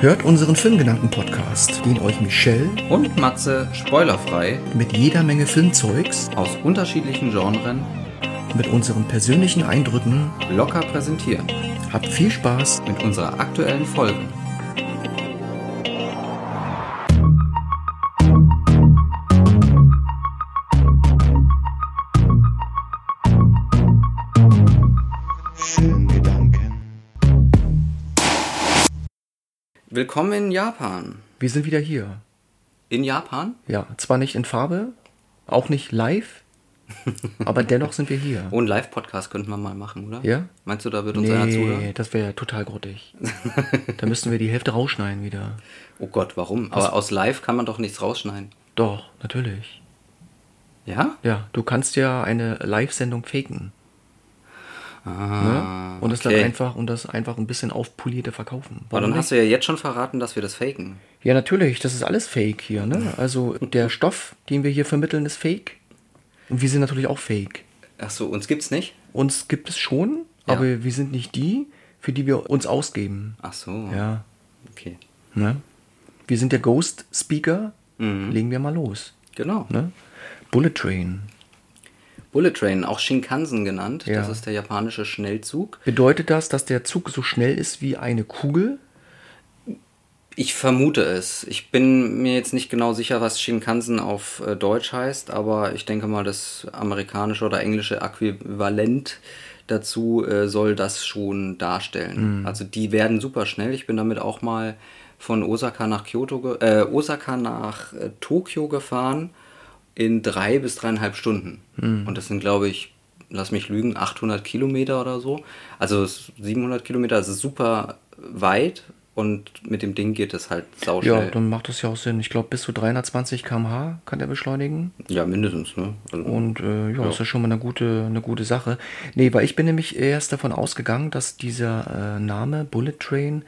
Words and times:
Hört 0.00 0.24
unseren 0.24 0.56
Filmgedanken-Podcast, 0.56 1.84
den 1.84 2.00
euch 2.00 2.22
Michelle 2.22 2.70
und 2.88 3.20
Matze 3.20 3.68
spoilerfrei 3.74 4.58
mit 4.72 4.96
jeder 4.96 5.22
Menge 5.22 5.44
Filmzeugs 5.44 6.30
aus 6.36 6.56
unterschiedlichen 6.64 7.32
Genren 7.32 7.84
mit 8.56 8.66
unseren 8.68 9.04
persönlichen 9.04 9.62
Eindrücken 9.62 10.30
locker 10.50 10.80
präsentieren. 10.80 11.46
Habt 11.92 12.06
viel 12.06 12.30
Spaß 12.30 12.80
mit 12.88 13.02
unserer 13.04 13.38
aktuellen 13.38 13.84
Folge. 13.84 14.26
Willkommen 30.10 30.32
in 30.32 30.50
Japan. 30.50 31.22
Wir 31.38 31.48
sind 31.48 31.66
wieder 31.66 31.78
hier. 31.78 32.20
In 32.88 33.04
Japan? 33.04 33.54
Ja, 33.68 33.86
zwar 33.96 34.18
nicht 34.18 34.34
in 34.34 34.44
Farbe, 34.44 34.88
auch 35.46 35.68
nicht 35.68 35.92
live, 35.92 36.42
aber 37.44 37.62
dennoch 37.62 37.92
sind 37.92 38.10
wir 38.10 38.16
hier. 38.16 38.48
Oh, 38.50 38.58
einen 38.58 38.66
Live-Podcast 38.66 39.30
könnten 39.30 39.50
wir 39.50 39.56
mal 39.56 39.76
machen, 39.76 40.08
oder? 40.08 40.18
Ja? 40.24 40.46
Meinst 40.64 40.84
du, 40.84 40.90
da 40.90 41.04
wird 41.04 41.16
uns 41.16 41.28
nee, 41.28 41.34
einer 41.36 41.48
zuhören? 41.48 41.78
Nee, 41.78 41.92
das 41.92 42.12
wäre 42.12 42.26
ja 42.26 42.32
total 42.32 42.64
grottig. 42.64 43.14
da 43.98 44.06
müssten 44.08 44.32
wir 44.32 44.38
die 44.40 44.48
Hälfte 44.50 44.72
rausschneiden 44.72 45.22
wieder. 45.22 45.52
Oh 46.00 46.08
Gott, 46.08 46.36
warum? 46.36 46.72
Aber 46.72 46.92
aus 46.92 47.12
Live 47.12 47.42
kann 47.42 47.54
man 47.54 47.64
doch 47.64 47.78
nichts 47.78 48.02
rausschneiden. 48.02 48.50
Doch, 48.74 49.10
natürlich. 49.22 49.80
Ja? 50.86 51.18
Ja, 51.22 51.46
du 51.52 51.62
kannst 51.62 51.94
ja 51.94 52.24
eine 52.24 52.54
Live-Sendung 52.54 53.24
faken. 53.24 53.70
Ah, 55.04 55.96
ne? 55.98 55.98
Und 56.00 56.10
das 56.10 56.24
okay. 56.24 56.36
dann 56.36 56.44
einfach 56.44 56.74
und 56.76 56.86
das 56.86 57.06
einfach 57.06 57.38
ein 57.38 57.46
bisschen 57.46 57.70
aufpolierte 57.70 58.32
verkaufen. 58.32 58.84
Aber 58.90 59.00
dann 59.00 59.14
hast 59.14 59.30
du 59.30 59.36
ja 59.36 59.42
jetzt 59.42 59.64
schon 59.64 59.76
verraten, 59.78 60.20
dass 60.20 60.34
wir 60.36 60.42
das 60.42 60.54
faken. 60.54 60.96
Ja, 61.22 61.34
natürlich, 61.34 61.80
das 61.80 61.94
ist 61.94 62.02
alles 62.02 62.26
fake 62.28 62.60
hier, 62.60 62.86
ne? 62.86 63.14
Also 63.16 63.54
der 63.58 63.88
Stoff, 63.88 64.34
den 64.50 64.62
wir 64.62 64.70
hier 64.70 64.84
vermitteln, 64.84 65.24
ist 65.26 65.36
fake. 65.36 65.72
Und 66.48 66.60
wir 66.62 66.68
sind 66.68 66.80
natürlich 66.80 67.06
auch 67.06 67.18
fake. 67.18 67.64
Ach 67.98 68.10
so, 68.10 68.26
uns 68.26 68.46
gibt's 68.48 68.70
nicht? 68.70 68.94
Uns 69.12 69.48
gibt 69.48 69.68
es 69.68 69.78
schon, 69.78 70.26
Ja. 70.46 70.54
aber 70.54 70.82
wir 70.84 70.92
sind 70.92 71.12
nicht 71.12 71.34
die, 71.34 71.66
für 72.00 72.12
die 72.12 72.26
wir 72.26 72.48
uns 72.50 72.66
ausgeben. 72.66 73.36
Ach 73.42 73.52
so. 73.52 73.90
Ja, 73.94 74.24
Okay. 74.72 74.96
ne? 75.34 75.56
Wir 76.26 76.38
sind 76.38 76.52
der 76.52 76.60
Ghost 76.60 77.04
Speaker. 77.12 77.72
Mhm. 77.98 78.30
Legen 78.32 78.50
wir 78.50 78.58
mal 78.58 78.72
los, 78.74 79.12
Genau. 79.34 79.66
ne? 79.68 79.92
Bullet 80.50 80.70
Train. 80.74 81.20
Bullet 82.32 82.52
Train, 82.52 82.84
auch 82.84 82.98
Shinkansen 82.98 83.64
genannt. 83.64 84.06
Ja. 84.06 84.16
Das 84.16 84.28
ist 84.28 84.46
der 84.46 84.52
japanische 84.52 85.04
Schnellzug. 85.04 85.78
Bedeutet 85.84 86.30
das, 86.30 86.48
dass 86.48 86.64
der 86.64 86.84
Zug 86.84 87.10
so 87.10 87.22
schnell 87.22 87.58
ist 87.58 87.82
wie 87.82 87.96
eine 87.96 88.24
Kugel? 88.24 88.78
Ich 90.36 90.54
vermute 90.54 91.02
es. 91.02 91.44
Ich 91.44 91.70
bin 91.70 92.22
mir 92.22 92.34
jetzt 92.34 92.54
nicht 92.54 92.70
genau 92.70 92.92
sicher, 92.92 93.20
was 93.20 93.40
Shinkansen 93.40 93.98
auf 93.98 94.42
äh, 94.46 94.54
Deutsch 94.54 94.92
heißt, 94.92 95.30
aber 95.30 95.74
ich 95.74 95.84
denke 95.84 96.06
mal, 96.06 96.24
das 96.24 96.66
amerikanische 96.72 97.44
oder 97.44 97.60
englische 97.60 98.00
Äquivalent 98.00 99.18
dazu 99.66 100.24
äh, 100.24 100.48
soll 100.48 100.76
das 100.76 101.04
schon 101.04 101.58
darstellen. 101.58 102.46
Also 102.46 102.64
die 102.64 102.92
werden 102.92 103.20
super 103.20 103.46
schnell. 103.46 103.74
Ich 103.74 103.86
bin 103.86 103.96
damit 103.96 104.18
auch 104.18 104.40
mal 104.40 104.76
von 105.18 105.42
Osaka 105.42 105.86
nach 105.86 106.04
Kyoto, 106.04 106.56
äh, 106.60 106.82
Osaka 106.82 107.36
nach 107.36 107.92
äh, 107.92 108.10
Tokio 108.20 108.68
gefahren 108.68 109.30
in 110.00 110.22
drei 110.22 110.58
bis 110.58 110.76
dreieinhalb 110.76 111.14
Stunden. 111.14 111.60
Und 111.76 112.14
das 112.16 112.26
sind, 112.28 112.40
glaube 112.40 112.68
ich, 112.68 112.92
lass 113.28 113.52
mich 113.52 113.68
lügen, 113.68 113.96
800 113.96 114.42
Kilometer 114.44 115.00
oder 115.00 115.20
so. 115.20 115.42
Also 115.78 116.02
es- 116.02 116.32
700 116.40 116.84
Kilometer, 116.84 117.16
das 117.16 117.28
ist 117.28 117.40
super 117.40 117.98
weit 118.16 118.84
und 119.14 119.50
mit 119.70 119.82
dem 119.82 119.94
Ding 119.94 120.14
geht 120.14 120.32
es 120.32 120.48
halt 120.48 120.64
Ja, 120.80 120.86
sauschnell. 120.86 121.30
dann 121.32 121.50
macht 121.50 121.68
das 121.68 121.82
ja 121.82 121.90
auch 121.90 121.96
Sinn. 121.96 122.18
Ich 122.18 122.30
glaube, 122.30 122.48
bis 122.48 122.62
zu 122.62 122.72
320 122.72 123.44
km/h 123.44 123.98
kann 124.06 124.18
der 124.18 124.26
beschleunigen. 124.26 124.92
Ja, 125.08 125.26
mindestens, 125.26 125.76
ne? 125.76 125.92
Also, 126.12 126.24
Und 126.24 126.60
äh, 126.60 126.92
ja, 126.92 127.08
ist 127.08 127.18
ja 127.18 127.24
schon 127.26 127.42
mal 127.42 127.48
eine 127.52 127.58
gute, 127.58 128.04
eine 128.06 128.22
gute 128.22 128.44
Sache. 128.44 128.78
Nee, 129.14 129.34
weil 129.34 129.44
ich 129.44 129.54
bin 129.54 129.66
nämlich 129.66 129.98
erst 129.98 130.32
davon 130.32 130.52
ausgegangen, 130.52 131.10
dass 131.10 131.36
dieser 131.36 132.16
äh, 132.16 132.20
Name 132.20 132.64
Bullet 132.64 132.98
Train 132.98 133.42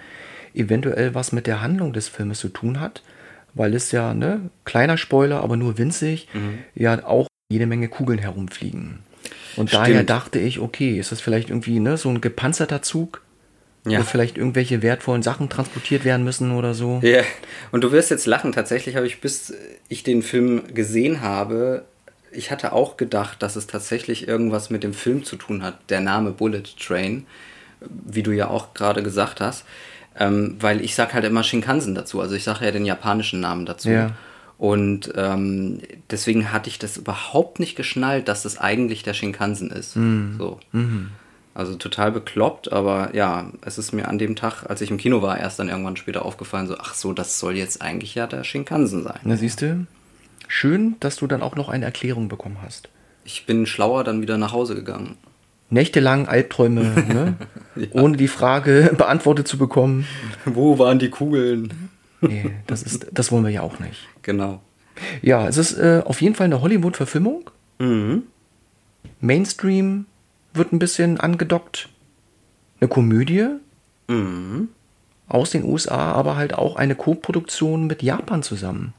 eventuell 0.54 1.14
was 1.14 1.32
mit 1.32 1.46
der 1.46 1.62
Handlung 1.62 1.92
des 1.94 2.08
Filmes 2.08 2.40
zu 2.40 2.48
tun 2.50 2.78
hat, 2.78 3.02
weil 3.54 3.74
es 3.74 3.92
ja, 3.92 4.14
ne, 4.14 4.50
kleiner 4.64 4.96
Spoiler, 4.96 5.40
aber 5.42 5.56
nur 5.56 5.78
winzig, 5.78 6.28
Mhm. 6.32 6.58
ja 6.74 7.04
auch 7.06 7.26
jede 7.50 7.66
Menge 7.66 7.88
Kugeln 7.88 8.18
herumfliegen. 8.18 9.00
Und 9.56 9.68
Stimmt. 9.68 9.82
daher 9.88 10.04
dachte 10.04 10.38
ich, 10.38 10.58
okay, 10.60 10.98
ist 10.98 11.12
das 11.12 11.20
vielleicht 11.20 11.50
irgendwie 11.50 11.78
ne, 11.80 11.96
so 11.96 12.08
ein 12.08 12.20
gepanzerter 12.20 12.80
Zug, 12.82 13.22
Ja. 13.86 13.98
wo 13.98 14.02
vielleicht 14.04 14.38
irgendwelche 14.38 14.80
wertvollen 14.80 15.22
Sachen 15.22 15.48
transportiert 15.50 16.04
werden 16.04 16.24
müssen 16.24 16.52
oder 16.52 16.72
so. 16.72 17.00
Ja, 17.02 17.22
und 17.72 17.82
du 17.84 17.92
wirst 17.92 18.10
jetzt 18.10 18.26
lachen. 18.26 18.52
Tatsächlich 18.52 18.96
habe 18.96 19.06
ich, 19.06 19.20
bis 19.20 19.52
ich 19.88 20.02
den 20.02 20.22
Film 20.22 20.62
gesehen 20.72 21.20
habe, 21.20 21.84
ich 22.30 22.50
hatte 22.50 22.72
auch 22.72 22.96
gedacht, 22.96 23.42
dass 23.42 23.56
es 23.56 23.66
tatsächlich 23.66 24.26
irgendwas 24.26 24.70
mit 24.70 24.82
dem 24.84 24.94
Film 24.94 25.24
zu 25.24 25.36
tun 25.36 25.62
hat, 25.62 25.78
der 25.90 26.00
Name 26.00 26.30
Bullet 26.30 26.62
Train, 26.80 27.26
wie 27.80 28.22
du 28.22 28.30
ja 28.30 28.48
auch 28.48 28.72
gerade 28.72 29.02
gesagt 29.02 29.40
hast. 29.42 29.64
Ähm, 30.18 30.56
weil 30.60 30.80
ich 30.82 30.94
sage 30.94 31.14
halt 31.14 31.24
immer 31.24 31.42
Shinkansen 31.42 31.94
dazu, 31.94 32.20
also 32.20 32.34
ich 32.34 32.44
sage 32.44 32.64
ja 32.64 32.70
den 32.70 32.84
japanischen 32.84 33.40
Namen 33.40 33.66
dazu. 33.66 33.90
Ja. 33.90 34.10
Und 34.58 35.12
ähm, 35.16 35.80
deswegen 36.10 36.52
hatte 36.52 36.68
ich 36.68 36.78
das 36.78 36.96
überhaupt 36.96 37.58
nicht 37.58 37.74
geschnallt, 37.74 38.28
dass 38.28 38.42
das 38.42 38.58
eigentlich 38.58 39.02
der 39.02 39.14
Shinkansen 39.14 39.70
ist. 39.70 39.94
So. 40.38 40.60
Also 41.54 41.74
total 41.76 42.12
bekloppt, 42.12 42.72
aber 42.72 43.14
ja, 43.14 43.50
es 43.62 43.76
ist 43.76 43.92
mir 43.92 44.08
an 44.08 44.18
dem 44.18 44.36
Tag, 44.36 44.64
als 44.68 44.80
ich 44.80 44.90
im 44.90 44.96
Kino 44.96 45.20
war, 45.20 45.38
erst 45.38 45.58
dann 45.58 45.68
irgendwann 45.68 45.96
später 45.96 46.24
aufgefallen, 46.24 46.66
so, 46.66 46.76
ach 46.78 46.94
so, 46.94 47.12
das 47.12 47.38
soll 47.38 47.56
jetzt 47.56 47.82
eigentlich 47.82 48.14
ja 48.14 48.26
der 48.26 48.44
Shinkansen 48.44 49.02
sein. 49.02 49.18
Na, 49.24 49.36
siehst 49.36 49.60
du? 49.60 49.86
Schön, 50.48 50.96
dass 51.00 51.16
du 51.16 51.26
dann 51.26 51.42
auch 51.42 51.56
noch 51.56 51.68
eine 51.68 51.84
Erklärung 51.84 52.28
bekommen 52.28 52.58
hast. 52.62 52.88
Ich 53.24 53.46
bin 53.46 53.66
schlauer 53.66 54.04
dann 54.04 54.22
wieder 54.22 54.38
nach 54.38 54.52
Hause 54.52 54.74
gegangen. 54.74 55.16
Nächtelang 55.72 56.28
Albträume, 56.28 56.82
ne? 57.08 57.34
ohne 57.92 58.16
die 58.16 58.28
Frage 58.28 58.94
beantwortet 58.98 59.48
zu 59.48 59.58
bekommen. 59.58 60.06
Wo 60.44 60.78
waren 60.78 60.98
die 60.98 61.10
Kugeln? 61.10 61.88
Nee, 62.20 62.50
das, 62.68 62.82
ist, 62.82 63.06
das 63.10 63.32
wollen 63.32 63.42
wir 63.44 63.50
ja 63.50 63.62
auch 63.62 63.80
nicht. 63.80 64.06
Genau. 64.22 64.60
Ja, 65.22 65.48
es 65.48 65.56
ist 65.56 65.76
äh, 65.78 66.02
auf 66.04 66.22
jeden 66.22 66.34
Fall 66.36 66.44
eine 66.44 66.60
Hollywood-Verfilmung. 66.60 67.50
Mhm. 67.80 68.22
Mainstream 69.20 70.06
wird 70.54 70.72
ein 70.72 70.78
bisschen 70.78 71.18
angedockt. 71.18 71.88
Eine 72.80 72.88
Komödie 72.88 73.46
Mhm. 74.08 74.68
aus 75.28 75.50
den 75.50 75.64
USA, 75.64 76.12
aber 76.12 76.36
halt 76.36 76.54
auch 76.54 76.76
eine 76.76 76.94
Co-Produktion 76.96 77.86
mit 77.86 78.02
Japan 78.02 78.42
zusammen. 78.42 78.92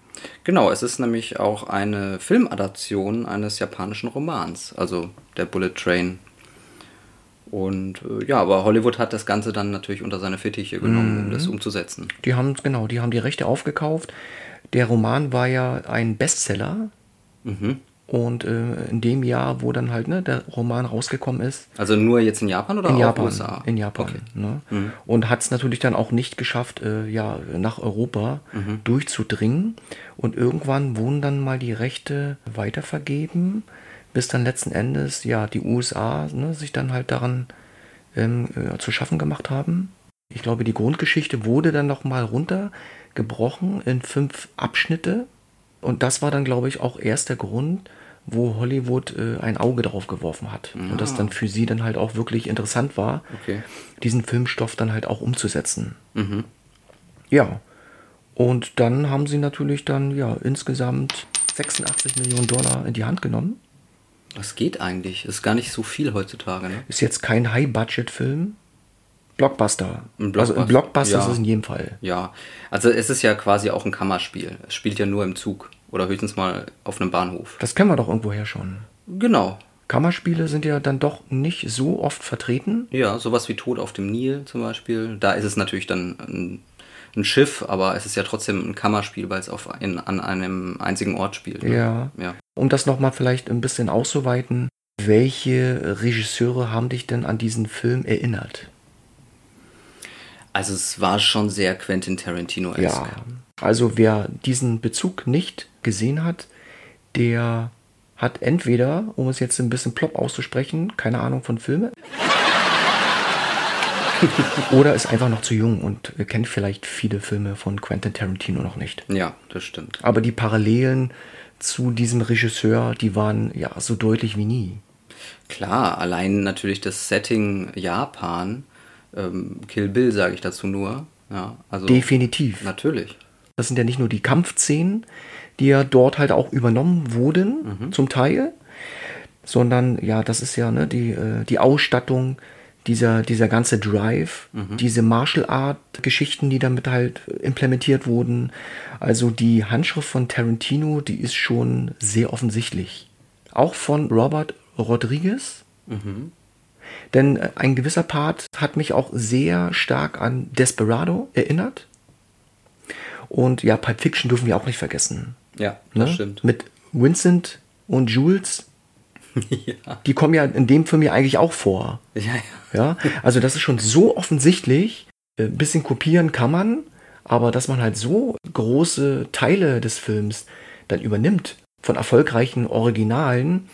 Genau, 0.46 0.72
es 0.72 0.82
ist 0.82 1.00
nämlich 1.00 1.40
auch 1.40 1.68
eine 1.68 2.20
Filmadaption 2.20 3.26
eines 3.26 3.60
japanischen 3.60 4.08
Romans, 4.08 4.74
also 4.74 5.10
der 5.38 5.46
Bullet 5.46 5.72
Train. 5.76 6.20
Und 7.54 8.02
äh, 8.02 8.26
ja, 8.26 8.42
aber 8.42 8.64
Hollywood 8.64 8.98
hat 8.98 9.14
das 9.14 9.28
Ganze 9.28 9.54
dann 9.54 9.70
natürlich 9.70 10.02
unter 10.02 10.20
seine 10.20 10.40
Fittiche 10.40 10.80
genommen, 10.80 11.26
um 11.26 11.32
das 11.32 11.46
umzusetzen. 11.46 12.08
Die 12.26 12.34
haben, 12.34 12.56
genau, 12.64 12.88
die 12.88 13.00
haben 13.00 13.12
die 13.12 13.20
Rechte 13.20 13.46
aufgekauft. 13.46 14.12
Der 14.74 14.88
Roman 14.88 15.32
war 15.32 15.46
ja 15.46 15.82
ein 15.88 16.18
Bestseller. 16.18 16.90
Mhm. 17.44 17.78
Und 18.08 18.44
äh, 18.44 18.86
in 18.90 19.02
dem 19.02 19.22
Jahr, 19.24 19.62
wo 19.62 19.72
dann 19.72 19.92
halt 19.92 20.08
ne, 20.08 20.24
der 20.24 20.44
Roman 20.48 20.86
rausgekommen 20.86 21.42
ist, 21.42 21.68
Also 21.78 21.96
nur 21.96 22.20
jetzt 22.20 22.42
in 22.42 22.48
Japan 22.48 22.80
oder 22.80 22.90
in 22.90 22.96
auch 22.96 23.00
Japan, 23.00 23.26
USA? 23.26 23.62
in 23.68 23.78
Japan, 23.78 24.06
Okay. 24.08 24.20
ne? 24.34 24.62
und 25.06 25.30
hat 25.30 25.42
es 25.42 25.52
natürlich 25.52 25.80
dann 25.80 25.94
auch 25.96 26.12
nicht 26.12 26.38
geschafft, 26.38 26.82
äh, 26.82 27.06
ja 27.08 27.38
nach 27.56 27.78
Europa 27.80 28.40
Mhm. 28.52 28.82
durchzudringen. 28.84 29.76
Und 30.18 30.36
irgendwann 30.36 30.98
wurden 30.98 31.22
dann 31.22 31.40
mal 31.40 31.60
die 31.60 31.72
Rechte 31.74 32.38
weitervergeben, 32.54 33.64
bis 34.14 34.28
dann 34.28 34.44
letzten 34.44 34.72
Endes 34.72 35.24
ja 35.24 35.48
die 35.48 35.62
USA 35.62 36.28
ne, 36.32 36.54
sich 36.54 36.72
dann 36.72 36.92
halt 36.92 37.12
daran 37.12 37.48
ähm, 38.16 38.50
äh, 38.56 38.78
zu 38.78 38.92
schaffen 38.92 39.18
gemacht 39.18 39.50
haben. 39.50 39.92
Ich 40.30 40.42
glaube, 40.42 40.64
die 40.64 40.74
Grundgeschichte 40.74 41.46
wurde 41.46 41.72
dann 41.72 41.88
noch 41.88 42.04
mal 42.04 42.24
runtergebrochen 42.24 43.82
in 43.82 44.02
fünf 44.02 44.48
Abschnitte. 44.58 45.28
Und 45.82 46.02
das 46.04 46.22
war 46.22 46.32
dann, 46.32 46.46
glaube 46.46 46.68
ich, 46.70 46.80
auch 46.80 47.00
erst 47.00 47.30
der 47.30 47.36
Grund, 47.36 47.90
wo 48.26 48.56
Hollywood 48.56 49.16
äh, 49.18 49.38
ein 49.42 49.58
Auge 49.58 49.82
drauf 49.82 50.08
geworfen 50.08 50.52
hat. 50.52 50.76
Und 50.76 51.02
das 51.02 51.14
dann 51.14 51.30
für 51.30 51.48
sie 51.48 51.66
dann 51.66 51.84
halt 51.84 51.98
auch 51.98 52.16
wirklich 52.16 52.48
interessant 52.48 52.96
war, 52.96 53.22
Okay. 53.42 53.64
diesen 54.02 54.24
Filmstoff 54.24 54.76
dann 54.76 54.94
halt 54.94 55.06
auch 55.08 55.20
umzusetzen. 55.22 55.96
Mhm. 56.14 56.46
Ja. 57.30 57.60
Und 58.34 58.80
dann 58.80 59.10
haben 59.10 59.28
sie 59.28 59.38
natürlich 59.38 59.86
dann 59.86 60.16
ja 60.16 60.38
insgesamt 60.42 61.28
86 61.56 62.16
Millionen 62.16 62.48
Dollar 62.48 62.86
in 62.86 62.94
die 62.94 63.04
Hand 63.04 63.22
genommen. 63.22 63.60
Das 64.36 64.56
geht 64.56 64.82
eigentlich. 64.82 65.26
Ist 65.26 65.42
gar 65.42 65.56
nicht 65.56 65.72
so 65.72 65.84
viel 65.84 66.14
heutzutage, 66.14 66.70
ne? 66.70 66.84
Ist 66.88 67.02
jetzt 67.02 67.22
kein 67.22 67.52
High-Budget-Film. 67.52 68.56
Blockbuster. 69.38 70.04
Ein 70.20 70.38
Also 70.38 70.54
ein 70.54 70.66
Blockbuster, 70.66 70.66
Blockbuster 70.66 71.20
ist 71.20 71.26
ja. 71.26 71.32
es 71.32 71.38
in 71.38 71.46
jedem 71.46 71.64
Fall. 71.64 71.98
Ja. 72.02 72.34
Also 72.70 72.90
es 72.90 73.10
ist 73.10 73.22
ja 73.22 73.34
quasi 73.34 73.70
auch 73.70 73.86
ein 73.86 73.92
Kammerspiel. 73.92 74.58
Es 74.68 74.76
spielt 74.76 75.00
ja 75.00 75.06
nur 75.06 75.24
im 75.24 75.36
Zug 75.36 75.72
oder 75.92 76.08
höchstens 76.08 76.36
mal 76.36 76.68
auf 76.84 77.02
einem 77.02 77.12
Bahnhof. 77.12 77.58
Das 77.60 77.76
kennen 77.76 77.90
wir 77.90 77.96
doch 77.96 78.08
irgendwoher 78.08 78.46
schon. 78.46 78.78
Genau. 79.08 79.58
Kammerspiele 79.88 80.48
sind 80.48 80.66
ja 80.66 80.80
dann 80.80 81.00
doch 81.00 81.22
nicht 81.30 81.70
so 81.70 82.02
oft 82.02 82.24
vertreten. 82.24 82.88
Ja, 82.92 83.20
sowas 83.20 83.50
wie 83.50 83.56
Tod 83.56 83.80
auf 83.80 83.94
dem 83.94 84.08
Nil 84.12 84.44
zum 84.46 84.62
Beispiel. 84.62 85.18
Da 85.20 85.34
ist 85.34 85.44
es 85.44 85.56
natürlich 85.58 85.88
dann 85.88 86.16
ein, 86.20 86.64
ein 87.16 87.24
Schiff, 87.24 87.64
aber 87.68 87.96
es 87.96 88.06
ist 88.06 88.16
ja 88.16 88.24
trotzdem 88.24 88.70
ein 88.70 88.76
Kammerspiel, 88.76 89.30
weil 89.30 89.40
es 89.40 89.50
auf 89.50 89.70
in, 89.80 90.00
an 90.00 90.20
einem 90.20 90.78
einzigen 90.80 91.16
Ort 91.18 91.36
spielt. 91.36 91.64
ne? 91.64 91.76
Ja. 91.76 92.12
ja. 92.18 92.36
Um 92.56 92.70
das 92.70 92.86
nochmal 92.86 93.12
vielleicht 93.12 93.50
ein 93.50 93.62
bisschen 93.62 93.90
auszuweiten, 93.90 94.70
welche 95.02 95.98
Regisseure 96.02 96.72
haben 96.72 96.90
dich 96.90 97.08
denn 97.08 97.26
an 97.26 97.38
diesen 97.38 97.68
Film 97.68 98.06
erinnert? 98.06 98.70
Also 100.54 100.74
es 100.74 101.00
war 101.02 101.20
schon 101.20 101.50
sehr 101.50 101.76
Quentin 101.76 102.16
Tarantino-esque. 102.16 102.84
Ja. 102.84 103.16
Also 103.60 103.98
wer 103.98 104.30
diesen 104.46 104.82
Bezug 104.82 105.26
nicht 105.26 105.68
gesehen 105.82 106.24
hat, 106.24 106.48
der 107.16 107.72
hat 108.16 108.42
entweder, 108.42 109.06
um 109.16 109.30
es 109.30 109.40
jetzt 109.40 109.60
ein 109.60 109.70
bisschen 109.70 109.96
plopp 109.96 110.16
auszusprechen, 110.16 110.96
keine 110.96 111.20
Ahnung 111.20 111.44
von 111.44 111.58
Filme. 111.58 111.92
oder 114.72 114.94
ist 114.94 115.08
einfach 115.08 115.30
noch 115.30 115.42
zu 115.42 115.54
jung 115.54 115.82
und 115.82 116.14
kennt 116.28 116.48
vielleicht 116.48 116.86
viele 116.86 117.20
Filme 117.20 117.56
von 117.56 117.82
Quentin 117.82 118.14
Tarantino 118.14 118.62
noch 118.62 118.76
nicht. 118.76 119.04
Ja, 119.08 119.36
das 119.50 119.64
stimmt. 119.64 120.00
Aber 120.02 120.22
die 120.22 120.32
Parallelen 120.32 121.12
zu 121.60 121.92
diesem 121.92 122.22
Regisseur, 122.22 122.96
die 122.96 123.16
waren 123.16 123.52
ja 123.54 123.72
so 123.80 123.96
deutlich 123.96 124.38
wie 124.38 124.46
nie. 124.46 124.78
Klar, 125.50 125.98
allein 125.98 126.42
natürlich 126.42 126.82
das 126.82 127.08
Setting 127.08 127.72
Japan, 127.76 128.64
ähm, 129.16 129.62
Kill 129.68 129.88
Bill 129.88 130.12
sage 130.12 130.34
ich 130.34 130.42
dazu 130.42 130.68
nur. 130.68 131.08
Ja, 131.30 131.58
also 131.70 131.86
Definitiv. 131.86 132.64
natürlich. 132.64 133.18
Das 133.56 133.68
sind 133.68 133.78
ja 133.78 133.84
nicht 133.84 134.00
nur 134.00 134.10
die 134.10 134.20
Kampfszenen, 134.20 135.06
die 135.60 135.68
ja 135.68 135.84
dort 135.84 136.18
halt 136.18 136.32
auch 136.32 136.52
übernommen 136.52 137.14
wurden, 137.14 137.92
zum 137.92 138.10
Teil, 138.10 138.54
sondern 139.44 140.04
ja, 140.04 140.24
das 140.24 140.42
ist 140.42 140.56
ja 140.56 140.72
ne, 140.72 140.88
die, 140.88 141.12
äh, 141.12 141.44
die 141.46 141.60
Ausstattung, 141.60 142.38
dieser, 142.88 143.22
dieser 143.22 143.48
ganze 143.48 143.78
Drive, 143.80 144.50
diese 144.78 145.02
Martial 145.02 145.46
Art 145.48 145.78
Geschichten, 146.02 146.50
die 146.50 146.60
damit 146.60 146.88
halt 146.88 147.22
implementiert 147.42 148.06
wurden. 148.08 148.52
Also 149.00 149.30
die 149.30 149.64
Handschrift 149.66 150.08
von 150.08 150.28
Tarantino, 150.28 151.02
die 151.02 151.16
ist 151.22 151.34
schon 151.36 151.92
sehr 152.00 152.34
offensichtlich. 152.34 153.10
Auch 153.52 153.74
von 153.76 154.08
Robert 154.12 154.54
Rodriguez. 154.78 155.64
Denn 157.14 157.38
äh, 157.38 157.50
ein 157.56 157.76
gewisser 157.76 158.04
Part 158.04 158.48
hat 158.58 158.78
mich 158.78 158.94
auch 158.94 159.10
sehr 159.14 159.74
stark 159.74 160.20
an 160.22 160.50
Desperado 160.54 161.30
erinnert. 161.34 161.88
Und 163.30 163.64
ja, 163.64 163.78
Pulp 163.78 164.02
Fiction 164.02 164.30
dürfen 164.30 164.46
wir 164.48 164.56
auch 164.58 164.66
nicht 164.66 164.78
vergessen. 164.78 165.36
Ja, 165.58 165.80
das 165.94 166.10
Ne? 166.10 166.14
stimmt. 166.14 166.44
Mit 166.44 166.66
Vincent 166.92 167.60
und 167.88 168.10
Jules, 168.10 168.66
ja. 169.50 170.00
die 170.06 170.14
kommen 170.14 170.34
ja 170.34 170.46
in 170.46 170.68
dem 170.68 170.86
Film 170.86 171.02
ja 171.02 171.14
eigentlich 171.14 171.38
auch 171.38 171.54
vor. 171.54 172.00
Ja, 172.16 172.22
ja. 172.36 172.42
Ja, 172.74 172.98
also 173.22 173.40
das 173.40 173.56
ist 173.56 173.62
schon 173.62 173.80
so 173.80 174.18
offensichtlich. 174.18 175.08
Ein 175.40 175.58
bisschen 175.58 175.84
kopieren 175.84 176.32
kann 176.32 176.52
man, 176.52 176.80
aber 177.24 177.52
dass 177.52 177.68
man 177.68 177.82
halt 177.82 177.98
so 177.98 178.36
große 178.52 179.28
Teile 179.32 179.82
des 179.82 179.98
Films 179.98 180.46
dann 180.88 181.02
übernimmt 181.02 181.56
von 181.82 181.96
erfolgreichen 181.96 182.68
Originalen, 182.68 183.68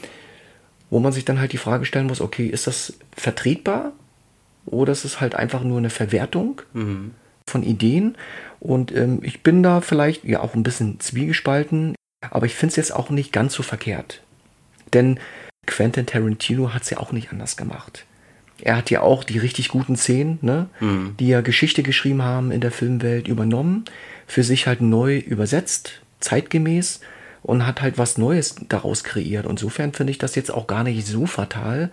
wo 0.89 0.99
man 0.99 1.11
sich 1.11 1.25
dann 1.25 1.39
halt 1.39 1.51
die 1.53 1.57
Frage 1.57 1.85
stellen 1.85 2.07
muss, 2.07 2.21
okay, 2.21 2.47
ist 2.47 2.67
das 2.67 2.93
vertretbar 3.15 3.91
oder 4.65 4.91
ist 4.91 5.05
es 5.05 5.19
halt 5.19 5.35
einfach 5.35 5.63
nur 5.63 5.77
eine 5.77 5.89
Verwertung 5.89 6.61
von 7.47 7.63
Ideen? 7.63 8.15
Und 8.59 8.95
ähm, 8.95 9.19
ich 9.21 9.43
bin 9.43 9.63
da 9.63 9.81
vielleicht 9.81 10.23
ja 10.23 10.41
auch 10.41 10.55
ein 10.55 10.63
bisschen 10.63 10.99
zwiegespalten, 10.99 11.95
aber 12.21 12.45
ich 12.45 12.55
finde 12.55 12.71
es 12.71 12.75
jetzt 12.77 12.95
auch 12.95 13.09
nicht 13.09 13.31
ganz 13.31 13.53
so 13.53 13.63
verkehrt. 13.63 14.21
Denn 14.93 15.19
Quentin 15.65 16.05
Tarantino 16.05 16.73
hat 16.73 16.83
es 16.83 16.89
ja 16.89 16.97
auch 16.97 17.11
nicht 17.11 17.31
anders 17.31 17.57
gemacht. 17.57 18.05
Er 18.61 18.75
hat 18.75 18.89
ja 18.89 19.01
auch 19.01 19.23
die 19.23 19.37
richtig 19.37 19.69
guten 19.69 19.95
Szenen, 19.95 20.37
ne, 20.41 20.67
die 21.19 21.27
ja 21.29 21.41
Geschichte 21.41 21.81
geschrieben 21.83 22.23
haben 22.23 22.51
in 22.51 22.59
der 22.59 22.71
Filmwelt, 22.71 23.27
übernommen, 23.27 23.85
für 24.27 24.43
sich 24.43 24.67
halt 24.67 24.81
neu 24.81 25.17
übersetzt, 25.17 26.01
zeitgemäß 26.19 26.99
und 27.41 27.65
hat 27.65 27.81
halt 27.81 27.97
was 27.97 28.17
Neues 28.17 28.55
daraus 28.67 29.05
kreiert. 29.05 29.45
Insofern 29.45 29.93
finde 29.93 30.11
ich 30.11 30.17
das 30.17 30.35
jetzt 30.35 30.51
auch 30.51 30.67
gar 30.67 30.83
nicht 30.83 31.07
so 31.07 31.25
fatal, 31.25 31.89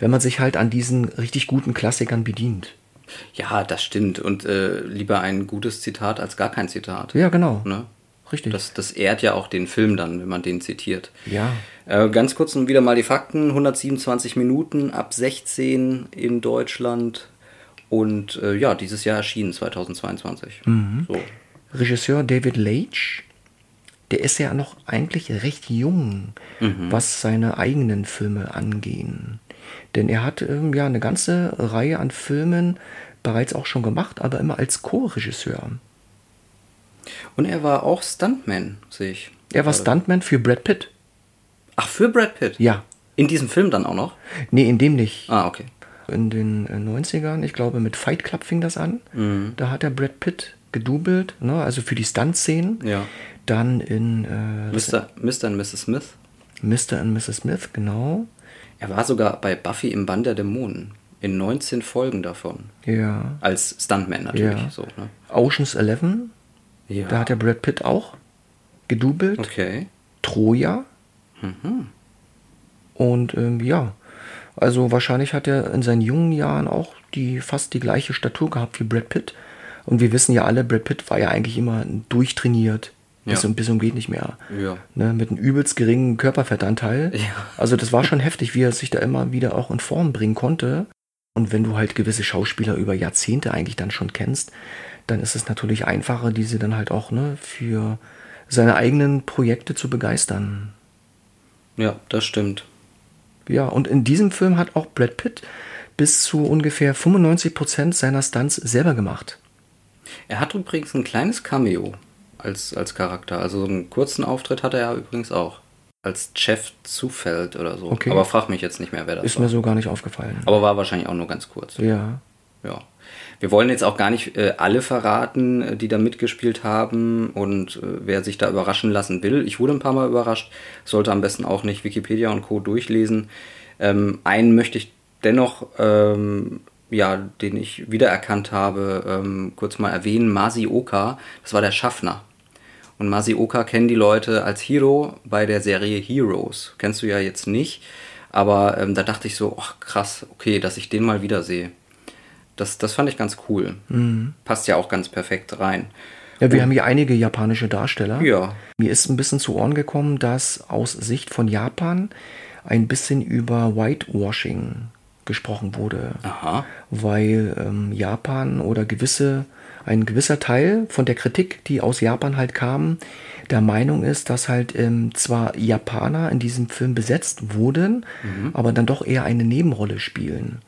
wenn 0.00 0.10
man 0.10 0.20
sich 0.20 0.40
halt 0.40 0.56
an 0.56 0.70
diesen 0.70 1.04
richtig 1.04 1.46
guten 1.46 1.72
Klassikern 1.72 2.24
bedient. 2.24 2.74
ja, 3.34 3.62
das 3.62 3.84
stimmt. 3.84 4.18
Und 4.18 4.44
äh, 4.44 4.80
lieber 4.80 5.20
ein 5.20 5.46
gutes 5.46 5.80
Zitat 5.82 6.18
als 6.18 6.36
gar 6.36 6.50
kein 6.50 6.68
Zitat. 6.68 7.14
Ja, 7.14 7.28
genau. 7.28 7.62
Ne? 7.64 7.84
Richtig. 8.32 8.52
Das, 8.52 8.72
das 8.72 8.92
ehrt 8.92 9.22
ja 9.22 9.34
auch 9.34 9.48
den 9.48 9.66
Film 9.66 9.96
dann, 9.96 10.20
wenn 10.20 10.28
man 10.28 10.42
den 10.42 10.60
zitiert. 10.60 11.10
ja. 11.26 11.52
Äh, 11.86 12.10
ganz 12.10 12.34
kurz 12.34 12.54
und 12.54 12.68
wieder 12.68 12.82
mal 12.82 12.96
die 12.96 13.02
Fakten. 13.02 13.48
127 13.48 14.36
Minuten 14.36 14.90
ab 14.90 15.14
16 15.14 16.08
in 16.10 16.42
Deutschland. 16.42 17.28
Und 17.88 18.38
äh, 18.42 18.54
ja, 18.54 18.74
dieses 18.74 19.04
Jahr 19.04 19.16
erschienen, 19.16 19.54
2022. 19.54 20.60
So. 21.08 21.18
Regisseur 21.72 22.22
David 22.24 22.58
Leitch, 22.58 23.24
der 24.10 24.20
ist 24.20 24.36
ja 24.38 24.52
noch 24.52 24.76
eigentlich 24.84 25.30
recht 25.30 25.70
jung, 25.70 26.34
was 26.90 27.22
seine 27.22 27.56
eigenen 27.56 28.04
Filme 28.04 28.54
angehen. 28.54 29.40
Denn 29.94 30.08
er 30.10 30.22
hat 30.22 30.42
ähm, 30.42 30.74
ja 30.74 30.86
eine 30.86 31.00
ganze 31.00 31.54
Reihe 31.58 31.98
an 31.98 32.10
Filmen 32.10 32.78
bereits 33.22 33.54
auch 33.54 33.66
schon 33.66 33.82
gemacht, 33.82 34.20
aber 34.20 34.40
immer 34.40 34.58
als 34.58 34.82
Co-Regisseur. 34.82 35.70
Und 37.36 37.44
er 37.44 37.62
war 37.62 37.82
auch 37.82 38.02
Stuntman, 38.02 38.78
sehe 38.90 39.12
ich. 39.12 39.30
Er 39.52 39.66
war. 39.66 39.72
Stuntman 39.72 40.22
für 40.22 40.38
Brad 40.38 40.64
Pitt. 40.64 40.90
Ach, 41.76 41.88
für 41.88 42.08
Brad 42.08 42.38
Pitt? 42.38 42.58
Ja. 42.58 42.84
In 43.16 43.28
diesem 43.28 43.48
Film 43.48 43.70
dann 43.70 43.86
auch 43.86 43.94
noch? 43.94 44.14
Nee, 44.50 44.68
in 44.68 44.78
dem 44.78 44.94
nicht. 44.94 45.28
Ah, 45.28 45.46
okay. 45.46 45.64
In 46.06 46.30
den 46.30 46.66
äh, 46.66 46.74
90ern, 46.74 47.42
ich 47.42 47.52
glaube 47.52 47.80
mit 47.80 47.96
Fight 47.96 48.24
Club 48.24 48.44
fing 48.44 48.60
das 48.60 48.76
an. 48.76 49.00
Da 49.56 49.70
hat 49.70 49.84
er 49.84 49.90
Brad 49.90 50.20
Pitt 50.20 50.54
gedoubelt, 50.72 51.34
ne, 51.40 51.62
also 51.62 51.82
für 51.82 51.94
die 51.94 52.04
Stunt-Szenen. 52.04 52.80
Ja. 52.84 53.06
Dann 53.46 53.80
in 53.80 54.24
äh, 54.24 54.70
Mr. 54.72 55.08
Mr. 55.16 55.48
und 55.48 55.56
Mrs. 55.56 55.82
Smith. 55.82 56.14
Mr. 56.62 57.00
und 57.00 57.12
Mrs. 57.12 57.36
Smith, 57.38 57.70
genau. 57.72 58.26
Er 58.78 58.90
war 58.90 59.04
sogar 59.04 59.40
bei 59.40 59.54
Buffy 59.56 59.88
im 59.88 60.06
Band 60.06 60.26
der 60.26 60.34
Dämonen. 60.34 60.92
In 61.20 61.36
19 61.36 61.82
Folgen 61.82 62.22
davon. 62.22 62.64
Ja. 62.84 63.36
Als 63.40 63.76
Stuntman 63.80 64.24
natürlich. 64.24 64.62
Ja. 64.62 64.70
So, 64.70 64.82
ne? 64.82 65.08
Oceans 65.30 65.74
11, 65.74 66.02
ja. 66.88 67.06
da 67.08 67.20
hat 67.20 67.28
der 67.28 67.36
Brad 67.36 67.62
Pitt 67.62 67.84
auch 67.84 68.16
gedoubelt. 68.88 69.38
Okay. 69.38 69.86
Troja. 70.22 70.84
Und 72.94 73.34
ähm, 73.34 73.60
ja, 73.60 73.92
also 74.56 74.90
wahrscheinlich 74.90 75.34
hat 75.34 75.46
er 75.46 75.72
in 75.72 75.82
seinen 75.82 76.00
jungen 76.00 76.32
Jahren 76.32 76.66
auch 76.66 76.94
die 77.14 77.40
fast 77.40 77.74
die 77.74 77.80
gleiche 77.80 78.12
Statur 78.12 78.50
gehabt 78.50 78.80
wie 78.80 78.84
Brad 78.84 79.08
Pitt. 79.08 79.34
Und 79.86 80.00
wir 80.00 80.12
wissen 80.12 80.32
ja 80.32 80.44
alle, 80.44 80.64
Brad 80.64 80.84
Pitt 80.84 81.08
war 81.10 81.18
ja 81.18 81.28
eigentlich 81.28 81.56
immer 81.56 81.84
durchtrainiert. 82.08 82.92
Bis, 83.24 83.42
Ja. 83.42 83.48
und, 83.48 83.54
bis 83.56 83.68
und 83.68 83.78
geht 83.78 83.94
nicht 83.94 84.08
mehr. 84.08 84.38
Ja. 84.58 84.78
Ne, 84.94 85.12
mit 85.12 85.30
einem 85.30 85.38
übelst 85.38 85.76
geringen 85.76 86.16
Körperfettanteil. 86.16 87.12
Ja. 87.14 87.20
Also 87.56 87.76
das 87.76 87.92
war 87.92 88.02
schon 88.04 88.20
heftig, 88.20 88.54
wie 88.54 88.62
er 88.62 88.72
sich 88.72 88.90
da 88.90 88.98
immer 89.00 89.32
wieder 89.32 89.54
auch 89.54 89.70
in 89.70 89.80
Form 89.80 90.12
bringen 90.12 90.34
konnte. 90.34 90.86
Und 91.38 91.52
wenn 91.52 91.62
du 91.62 91.76
halt 91.76 91.94
gewisse 91.94 92.24
Schauspieler 92.24 92.74
über 92.74 92.94
Jahrzehnte 92.94 93.54
eigentlich 93.54 93.76
dann 93.76 93.92
schon 93.92 94.12
kennst, 94.12 94.50
dann 95.06 95.20
ist 95.20 95.36
es 95.36 95.48
natürlich 95.48 95.86
einfacher, 95.86 96.32
diese 96.32 96.58
dann 96.58 96.74
halt 96.74 96.90
auch 96.90 97.12
ne, 97.12 97.38
für 97.40 97.96
seine 98.48 98.74
eigenen 98.74 99.22
Projekte 99.22 99.76
zu 99.76 99.88
begeistern. 99.88 100.72
Ja, 101.76 102.00
das 102.08 102.24
stimmt. 102.24 102.64
Ja, 103.48 103.66
und 103.66 103.86
in 103.86 104.02
diesem 104.02 104.32
Film 104.32 104.58
hat 104.58 104.74
auch 104.74 104.86
Brad 104.86 105.16
Pitt 105.16 105.42
bis 105.96 106.24
zu 106.24 106.44
ungefähr 106.44 106.92
95% 106.92 107.92
seiner 107.92 108.22
Stunts 108.22 108.56
selber 108.56 108.94
gemacht. 108.94 109.38
Er 110.26 110.40
hat 110.40 110.56
übrigens 110.56 110.92
ein 110.94 111.04
kleines 111.04 111.44
Cameo 111.44 111.92
als, 112.36 112.74
als 112.74 112.96
Charakter. 112.96 113.38
Also 113.38 113.60
so 113.60 113.66
einen 113.66 113.90
kurzen 113.90 114.24
Auftritt 114.24 114.64
hat 114.64 114.74
er 114.74 114.80
ja 114.80 114.94
übrigens 114.96 115.30
auch. 115.30 115.60
Als 116.02 116.30
Chef 116.34 116.72
Zufeld 116.84 117.56
oder 117.56 117.76
so. 117.76 117.90
Okay. 117.90 118.10
Aber 118.10 118.24
frag 118.24 118.48
mich 118.48 118.60
jetzt 118.60 118.78
nicht 118.78 118.92
mehr, 118.92 119.06
wer 119.06 119.16
das 119.16 119.24
Ist 119.24 119.36
war. 119.36 119.42
mir 119.44 119.48
so 119.48 119.62
gar 119.62 119.74
nicht 119.74 119.88
aufgefallen. 119.88 120.36
Aber 120.46 120.62
war 120.62 120.76
wahrscheinlich 120.76 121.08
auch 121.08 121.14
nur 121.14 121.26
ganz 121.26 121.48
kurz. 121.48 121.76
Ja. 121.78 122.20
Ja. 122.62 122.80
Wir 123.40 123.50
wollen 123.50 123.68
jetzt 123.68 123.84
auch 123.84 123.96
gar 123.96 124.10
nicht 124.10 124.36
äh, 124.36 124.54
alle 124.58 124.82
verraten, 124.82 125.62
äh, 125.62 125.76
die 125.76 125.88
da 125.88 125.98
mitgespielt 125.98 126.64
haben 126.64 127.30
und 127.30 127.76
äh, 127.76 128.06
wer 128.06 128.24
sich 128.24 128.38
da 128.38 128.48
überraschen 128.48 128.90
lassen 128.90 129.22
will. 129.22 129.46
Ich 129.46 129.60
wurde 129.60 129.72
ein 129.72 129.78
paar 129.78 129.92
Mal 129.92 130.08
überrascht, 130.08 130.50
sollte 130.84 131.12
am 131.12 131.20
besten 131.20 131.44
auch 131.44 131.62
nicht 131.64 131.84
Wikipedia 131.84 132.30
und 132.30 132.42
Co. 132.42 132.60
durchlesen. 132.60 133.28
Ähm, 133.80 134.18
einen 134.24 134.54
möchte 134.54 134.78
ich 134.78 134.92
dennoch, 135.24 135.66
ähm, 135.78 136.60
ja, 136.90 137.16
den 137.40 137.56
ich 137.56 137.90
wiedererkannt 137.90 138.50
habe, 138.50 139.04
ähm, 139.06 139.52
kurz 139.56 139.78
mal 139.78 139.90
erwähnen. 139.90 140.28
Masi 140.28 140.66
Oka, 140.66 141.18
das 141.42 141.54
war 141.54 141.60
der 141.60 141.72
Schaffner. 141.72 142.24
Und 142.98 143.08
Masi 143.08 143.34
Oka 143.34 143.64
kennen 143.64 143.88
die 143.88 143.94
Leute 143.94 144.44
als 144.44 144.60
Hero 144.60 145.14
bei 145.24 145.46
der 145.46 145.60
Serie 145.60 145.98
Heroes. 145.98 146.74
Kennst 146.78 147.02
du 147.02 147.06
ja 147.06 147.18
jetzt 147.18 147.46
nicht. 147.46 147.82
Aber 148.30 148.78
ähm, 148.78 148.94
da 148.94 149.02
dachte 149.02 149.28
ich 149.28 149.36
so, 149.36 149.56
ach 149.58 149.80
krass, 149.80 150.26
okay, 150.30 150.58
dass 150.58 150.76
ich 150.76 150.88
den 150.88 151.04
mal 151.04 151.22
wiedersehe. 151.22 151.70
Das, 152.56 152.76
das 152.76 152.92
fand 152.92 153.08
ich 153.08 153.16
ganz 153.16 153.36
cool. 153.48 153.76
Passt 154.44 154.66
ja 154.66 154.76
auch 154.76 154.88
ganz 154.88 155.08
perfekt 155.08 155.60
rein. 155.60 155.86
Ja, 156.40 156.52
wir 156.52 156.62
haben 156.62 156.72
hier 156.72 156.84
einige 156.84 157.14
japanische 157.14 157.68
Darsteller. 157.68 158.20
Ja. 158.20 158.54
Mir 158.78 158.90
ist 158.90 159.08
ein 159.08 159.16
bisschen 159.16 159.40
zu 159.40 159.54
Ohren 159.56 159.74
gekommen, 159.74 160.18
dass 160.18 160.68
aus 160.68 160.92
Sicht 160.92 161.32
von 161.32 161.48
Japan 161.48 162.10
ein 162.64 162.88
bisschen 162.88 163.22
über 163.22 163.76
Whitewashing 163.76 164.88
gesprochen 165.24 165.74
wurde. 165.76 166.12
Aha. 166.22 166.64
Weil 166.90 167.54
ähm, 167.58 167.92
Japan 167.92 168.60
oder 168.60 168.84
gewisse, 168.84 169.44
ein 169.84 170.06
gewisser 170.06 170.38
Teil 170.38 170.86
von 170.88 171.04
der 171.04 171.14
Kritik, 171.14 171.64
die 171.64 171.80
aus 171.80 172.00
Japan 172.00 172.36
halt 172.36 172.54
kam, 172.54 172.98
der 173.50 173.60
Meinung 173.60 174.04
ist, 174.04 174.30
dass 174.30 174.48
halt 174.48 174.74
ähm, 174.76 175.14
zwar 175.14 175.56
Japaner 175.56 176.30
in 176.30 176.38
diesem 176.38 176.68
Film 176.68 176.94
besetzt 176.94 177.54
wurden, 177.54 178.04
mhm. 178.22 178.50
aber 178.52 178.72
dann 178.72 178.86
doch 178.86 179.06
eher 179.06 179.24
eine 179.24 179.44
Nebenrolle 179.44 179.98
spielen. 179.98 180.60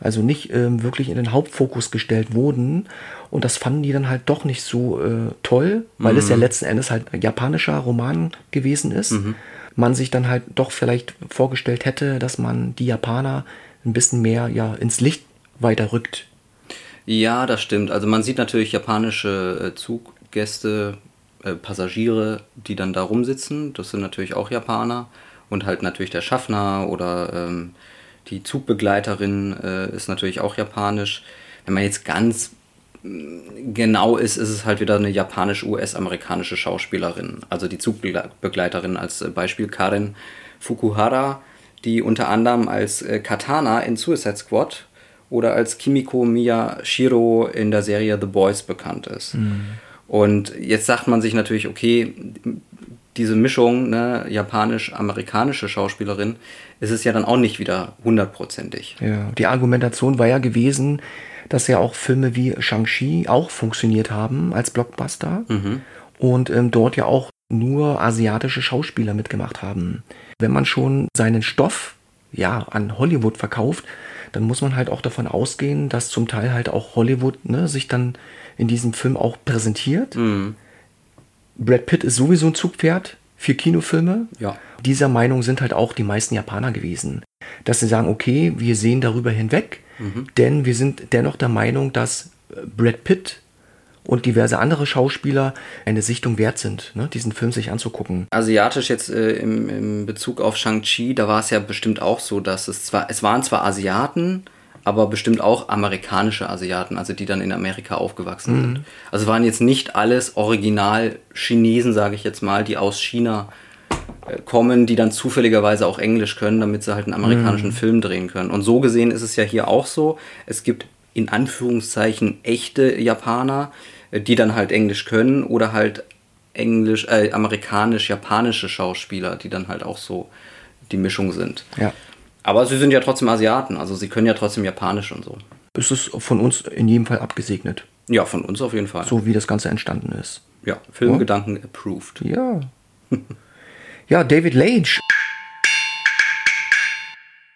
Also 0.00 0.22
nicht 0.22 0.52
ähm, 0.52 0.82
wirklich 0.82 1.08
in 1.08 1.16
den 1.16 1.32
Hauptfokus 1.32 1.90
gestellt 1.90 2.34
wurden. 2.34 2.86
Und 3.30 3.44
das 3.44 3.56
fanden 3.56 3.82
die 3.82 3.92
dann 3.92 4.08
halt 4.08 4.22
doch 4.26 4.44
nicht 4.44 4.62
so 4.62 5.00
äh, 5.00 5.32
toll, 5.42 5.86
weil 5.98 6.12
mhm. 6.12 6.18
es 6.18 6.28
ja 6.28 6.36
letzten 6.36 6.66
Endes 6.66 6.90
halt 6.90 7.06
ein 7.12 7.22
japanischer 7.22 7.78
Roman 7.78 8.32
gewesen 8.50 8.92
ist. 8.92 9.12
Mhm. 9.12 9.34
Man 9.74 9.94
sich 9.94 10.10
dann 10.10 10.28
halt 10.28 10.42
doch 10.54 10.70
vielleicht 10.70 11.14
vorgestellt 11.28 11.84
hätte, 11.84 12.18
dass 12.18 12.38
man 12.38 12.74
die 12.76 12.86
Japaner 12.86 13.44
ein 13.84 13.92
bisschen 13.92 14.20
mehr 14.20 14.48
ja 14.48 14.74
ins 14.74 15.00
Licht 15.00 15.24
weiter 15.60 15.92
rückt. 15.92 16.26
Ja, 17.06 17.46
das 17.46 17.62
stimmt. 17.62 17.92
Also 17.92 18.08
man 18.08 18.24
sieht 18.24 18.36
natürlich 18.36 18.72
japanische 18.72 19.70
äh, 19.72 19.74
Zuggäste, 19.76 20.98
äh, 21.44 21.54
Passagiere, 21.54 22.40
die 22.56 22.74
dann 22.74 22.92
da 22.92 23.02
rumsitzen. 23.02 23.72
Das 23.74 23.90
sind 23.90 24.00
natürlich 24.00 24.34
auch 24.34 24.50
Japaner. 24.50 25.08
Und 25.48 25.64
halt 25.64 25.82
natürlich 25.82 26.10
der 26.10 26.20
Schaffner 26.20 26.88
oder 26.88 27.32
ähm, 27.32 27.74
die 28.26 28.42
Zugbegleiterin 28.42 29.56
äh, 29.62 29.94
ist 29.94 30.08
natürlich 30.08 30.40
auch 30.40 30.56
japanisch. 30.56 31.22
Wenn 31.64 31.74
man 31.74 31.84
jetzt 31.84 32.04
ganz 32.04 32.50
mm, 33.04 33.72
genau 33.72 34.16
ist, 34.16 34.36
ist 34.36 34.48
es 34.48 34.64
halt 34.64 34.80
wieder 34.80 34.96
eine 34.96 35.08
japanisch-US-amerikanische 35.08 36.56
Schauspielerin. 36.56 37.42
Also 37.50 37.68
die 37.68 37.78
Zugbegleiterin 37.78 38.96
als 38.96 39.22
äh, 39.22 39.28
Beispiel 39.28 39.68
Karen 39.68 40.16
Fukuhara, 40.58 41.40
die 41.84 42.02
unter 42.02 42.28
anderem 42.28 42.66
als 42.66 43.04
Katana 43.22 43.80
in 43.80 43.96
Suicide 43.96 44.36
Squad 44.36 44.86
oder 45.30 45.54
als 45.54 45.78
Kimiko 45.78 46.24
Miyashiro 46.24 47.46
in 47.46 47.70
der 47.70 47.82
Serie 47.82 48.18
The 48.20 48.26
Boys 48.26 48.62
bekannt 48.62 49.06
ist. 49.06 49.34
Mhm. 49.34 49.60
Und 50.08 50.54
jetzt 50.60 50.86
sagt 50.86 51.08
man 51.08 51.20
sich 51.20 51.34
natürlich, 51.34 51.66
okay, 51.66 52.14
diese 53.16 53.34
Mischung, 53.34 53.90
ne, 53.90 54.26
japanisch-amerikanische 54.28 55.68
Schauspielerin, 55.68 56.36
ist 56.80 56.90
es 56.90 57.04
ja 57.04 57.12
dann 57.12 57.24
auch 57.24 57.38
nicht 57.38 57.58
wieder 57.58 57.94
hundertprozentig. 58.04 58.96
Ja, 59.00 59.30
die 59.36 59.46
Argumentation 59.46 60.18
war 60.18 60.26
ja 60.26 60.38
gewesen, 60.38 61.00
dass 61.48 61.66
ja 61.66 61.78
auch 61.78 61.94
Filme 61.94 62.36
wie 62.36 62.54
Shang-Chi 62.58 63.26
auch 63.28 63.50
funktioniert 63.50 64.10
haben 64.10 64.52
als 64.52 64.70
Blockbuster 64.70 65.44
mhm. 65.48 65.80
und 66.18 66.50
ähm, 66.50 66.70
dort 66.70 66.96
ja 66.96 67.04
auch 67.06 67.30
nur 67.48 68.00
asiatische 68.00 68.62
Schauspieler 68.62 69.14
mitgemacht 69.14 69.62
haben. 69.62 70.02
Wenn 70.40 70.50
man 70.50 70.64
schon 70.64 71.08
seinen 71.16 71.42
Stoff 71.42 71.95
ja 72.36 72.60
an 72.70 72.98
Hollywood 72.98 73.36
verkauft, 73.36 73.84
dann 74.32 74.44
muss 74.44 74.60
man 74.60 74.76
halt 74.76 74.90
auch 74.90 75.00
davon 75.00 75.26
ausgehen, 75.26 75.88
dass 75.88 76.08
zum 76.08 76.28
Teil 76.28 76.52
halt 76.52 76.68
auch 76.68 76.96
Hollywood 76.96 77.44
ne, 77.44 77.68
sich 77.68 77.88
dann 77.88 78.14
in 78.56 78.68
diesem 78.68 78.92
Film 78.92 79.16
auch 79.16 79.36
präsentiert. 79.44 80.16
Mhm. 80.16 80.54
Brad 81.56 81.86
Pitt 81.86 82.04
ist 82.04 82.16
sowieso 82.16 82.48
ein 82.48 82.54
Zugpferd 82.54 83.16
für 83.36 83.54
Kinofilme. 83.54 84.26
Ja. 84.38 84.58
Dieser 84.84 85.08
Meinung 85.08 85.42
sind 85.42 85.60
halt 85.60 85.72
auch 85.72 85.92
die 85.92 86.02
meisten 86.02 86.34
Japaner 86.34 86.72
gewesen. 86.72 87.22
Dass 87.64 87.80
sie 87.80 87.86
sagen, 87.86 88.08
okay, 88.08 88.52
wir 88.56 88.76
sehen 88.76 89.00
darüber 89.00 89.30
hinweg, 89.30 89.80
mhm. 89.98 90.26
denn 90.36 90.64
wir 90.64 90.74
sind 90.74 91.12
dennoch 91.12 91.36
der 91.36 91.48
Meinung, 91.48 91.92
dass 91.92 92.30
Brad 92.76 93.04
Pitt 93.04 93.40
und 94.06 94.26
diverse 94.26 94.58
andere 94.58 94.86
Schauspieler 94.86 95.54
eine 95.84 96.02
Sichtung 96.02 96.38
wert 96.38 96.58
sind, 96.58 96.92
ne, 96.94 97.08
diesen 97.12 97.32
Film 97.32 97.52
sich 97.52 97.70
anzugucken. 97.70 98.26
Asiatisch 98.30 98.88
jetzt 98.88 99.10
äh, 99.10 99.32
im, 99.32 99.68
im 99.68 100.06
Bezug 100.06 100.40
auf 100.40 100.56
Shang-Chi, 100.56 101.14
da 101.14 101.28
war 101.28 101.40
es 101.40 101.50
ja 101.50 101.58
bestimmt 101.58 102.00
auch 102.00 102.20
so, 102.20 102.40
dass 102.40 102.68
es 102.68 102.84
zwar, 102.84 103.10
es 103.10 103.22
waren 103.22 103.42
zwar 103.42 103.64
Asiaten, 103.64 104.44
aber 104.84 105.08
bestimmt 105.08 105.40
auch 105.40 105.68
amerikanische 105.68 106.48
Asiaten, 106.48 106.96
also 106.96 107.12
die 107.12 107.26
dann 107.26 107.40
in 107.40 107.50
Amerika 107.50 107.96
aufgewachsen 107.96 108.56
mhm. 108.56 108.60
sind. 108.60 108.80
Also 109.10 109.26
waren 109.26 109.42
jetzt 109.42 109.60
nicht 109.60 109.96
alles 109.96 110.36
original 110.36 111.18
Chinesen, 111.34 111.92
sage 111.92 112.14
ich 112.14 112.22
jetzt 112.22 112.40
mal, 112.40 112.62
die 112.62 112.76
aus 112.76 113.00
China 113.00 113.48
äh, 114.28 114.40
kommen, 114.42 114.86
die 114.86 114.94
dann 114.94 115.10
zufälligerweise 115.10 115.88
auch 115.88 115.98
Englisch 115.98 116.36
können, 116.36 116.60
damit 116.60 116.84
sie 116.84 116.94
halt 116.94 117.06
einen 117.06 117.14
amerikanischen 117.14 117.70
mhm. 117.70 117.74
Film 117.74 118.00
drehen 118.00 118.28
können. 118.28 118.52
Und 118.52 118.62
so 118.62 118.78
gesehen 118.78 119.10
ist 119.10 119.22
es 119.22 119.34
ja 119.34 119.42
hier 119.42 119.66
auch 119.66 119.86
so. 119.86 120.18
Es 120.46 120.62
gibt 120.62 120.86
in 121.14 121.30
Anführungszeichen 121.30 122.38
echte 122.44 123.00
Japaner, 123.00 123.72
die 124.20 124.34
dann 124.34 124.54
halt 124.54 124.72
Englisch 124.72 125.04
können 125.04 125.44
oder 125.44 125.72
halt 125.72 126.04
englisch, 126.54 127.06
äh, 127.08 127.32
amerikanisch-japanische 127.32 128.68
Schauspieler, 128.68 129.36
die 129.36 129.48
dann 129.48 129.68
halt 129.68 129.82
auch 129.82 129.98
so 129.98 130.28
die 130.90 130.96
Mischung 130.96 131.32
sind. 131.32 131.64
Ja. 131.76 131.92
Aber 132.42 132.64
sie 132.66 132.78
sind 132.78 132.92
ja 132.92 133.00
trotzdem 133.00 133.28
Asiaten, 133.28 133.76
also 133.76 133.94
sie 133.94 134.08
können 134.08 134.26
ja 134.26 134.34
trotzdem 134.34 134.64
Japanisch 134.64 135.12
und 135.12 135.24
so. 135.24 135.36
Ist 135.76 135.90
es 135.90 136.10
von 136.18 136.40
uns 136.40 136.62
in 136.62 136.88
jedem 136.88 137.06
Fall 137.06 137.18
abgesegnet? 137.18 137.84
Ja, 138.08 138.24
von 138.24 138.44
uns 138.44 138.62
auf 138.62 138.72
jeden 138.72 138.86
Fall. 138.86 139.04
So 139.04 139.26
wie 139.26 139.32
das 139.32 139.46
Ganze 139.46 139.68
entstanden 139.68 140.12
ist. 140.12 140.42
Ja, 140.64 140.78
Filmgedanken 140.92 141.56
ja? 141.56 141.64
approved. 141.64 142.20
Ja. 142.22 142.60
ja, 144.08 144.24
David 144.24 144.54
Lage. 144.54 145.00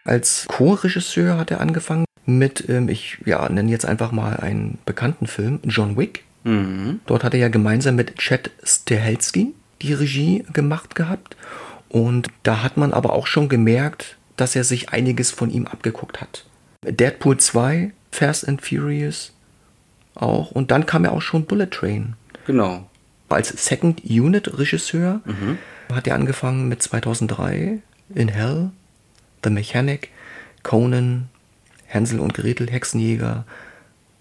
Als 0.05 0.47
Co-Regisseur 0.49 1.38
hat 1.38 1.50
er 1.50 1.61
angefangen 1.61 2.05
mit, 2.26 2.69
ähm, 2.69 2.88
ich 2.88 3.19
ja, 3.25 3.49
nenne 3.49 3.71
jetzt 3.71 3.87
einfach 3.87 4.12
mal 4.12 4.37
einen 4.37 4.79
bekannten 4.87 5.26
Film, 5.26 5.61
John 5.64 5.97
Wick. 5.97 6.25
Mhm. 6.44 7.00
Dort 7.06 7.25
hat 7.25 7.35
er 7.35 7.40
ja 7.40 7.49
gemeinsam 7.49 7.97
mit 7.97 8.16
Chad 8.16 8.50
Stahelski 8.62 9.54
die 9.82 9.92
Regie 9.92 10.44
gemacht 10.52 10.94
gehabt. 10.94 11.37
Und 11.88 12.28
da 12.42 12.62
hat 12.62 12.76
man 12.76 12.92
aber 12.92 13.12
auch 13.12 13.26
schon 13.26 13.49
gemerkt, 13.49 14.16
dass 14.37 14.56
er 14.56 14.64
sich 14.64 14.90
einiges 14.90 15.30
von 15.30 15.50
ihm 15.50 15.66
abgeguckt 15.66 16.20
hat. 16.20 16.47
Deadpool 16.85 17.37
2, 17.38 17.92
Fast 18.11 18.49
and 18.49 18.62
Furious 18.62 19.32
auch. 20.14 20.50
Und 20.50 20.70
dann 20.70 20.87
kam 20.87 21.04
ja 21.04 21.11
auch 21.11 21.23
schon 21.23 21.44
Bullet 21.44 21.66
Train. 21.66 22.14
Genau. 22.47 22.88
Als 23.28 23.49
Second 23.49 24.02
Unit 24.04 24.59
Regisseur 24.59 25.20
mhm. 25.25 25.59
hat 25.92 26.06
er 26.06 26.14
angefangen 26.14 26.68
mit 26.68 26.82
2003 26.82 27.80
in 28.14 28.28
Hell, 28.28 28.70
The 29.44 29.50
Mechanic, 29.50 30.11
Conan, 30.62 31.28
Hänsel 31.87 32.20
und 32.20 32.35
Gretel, 32.35 32.68
Hexenjäger, 32.70 33.44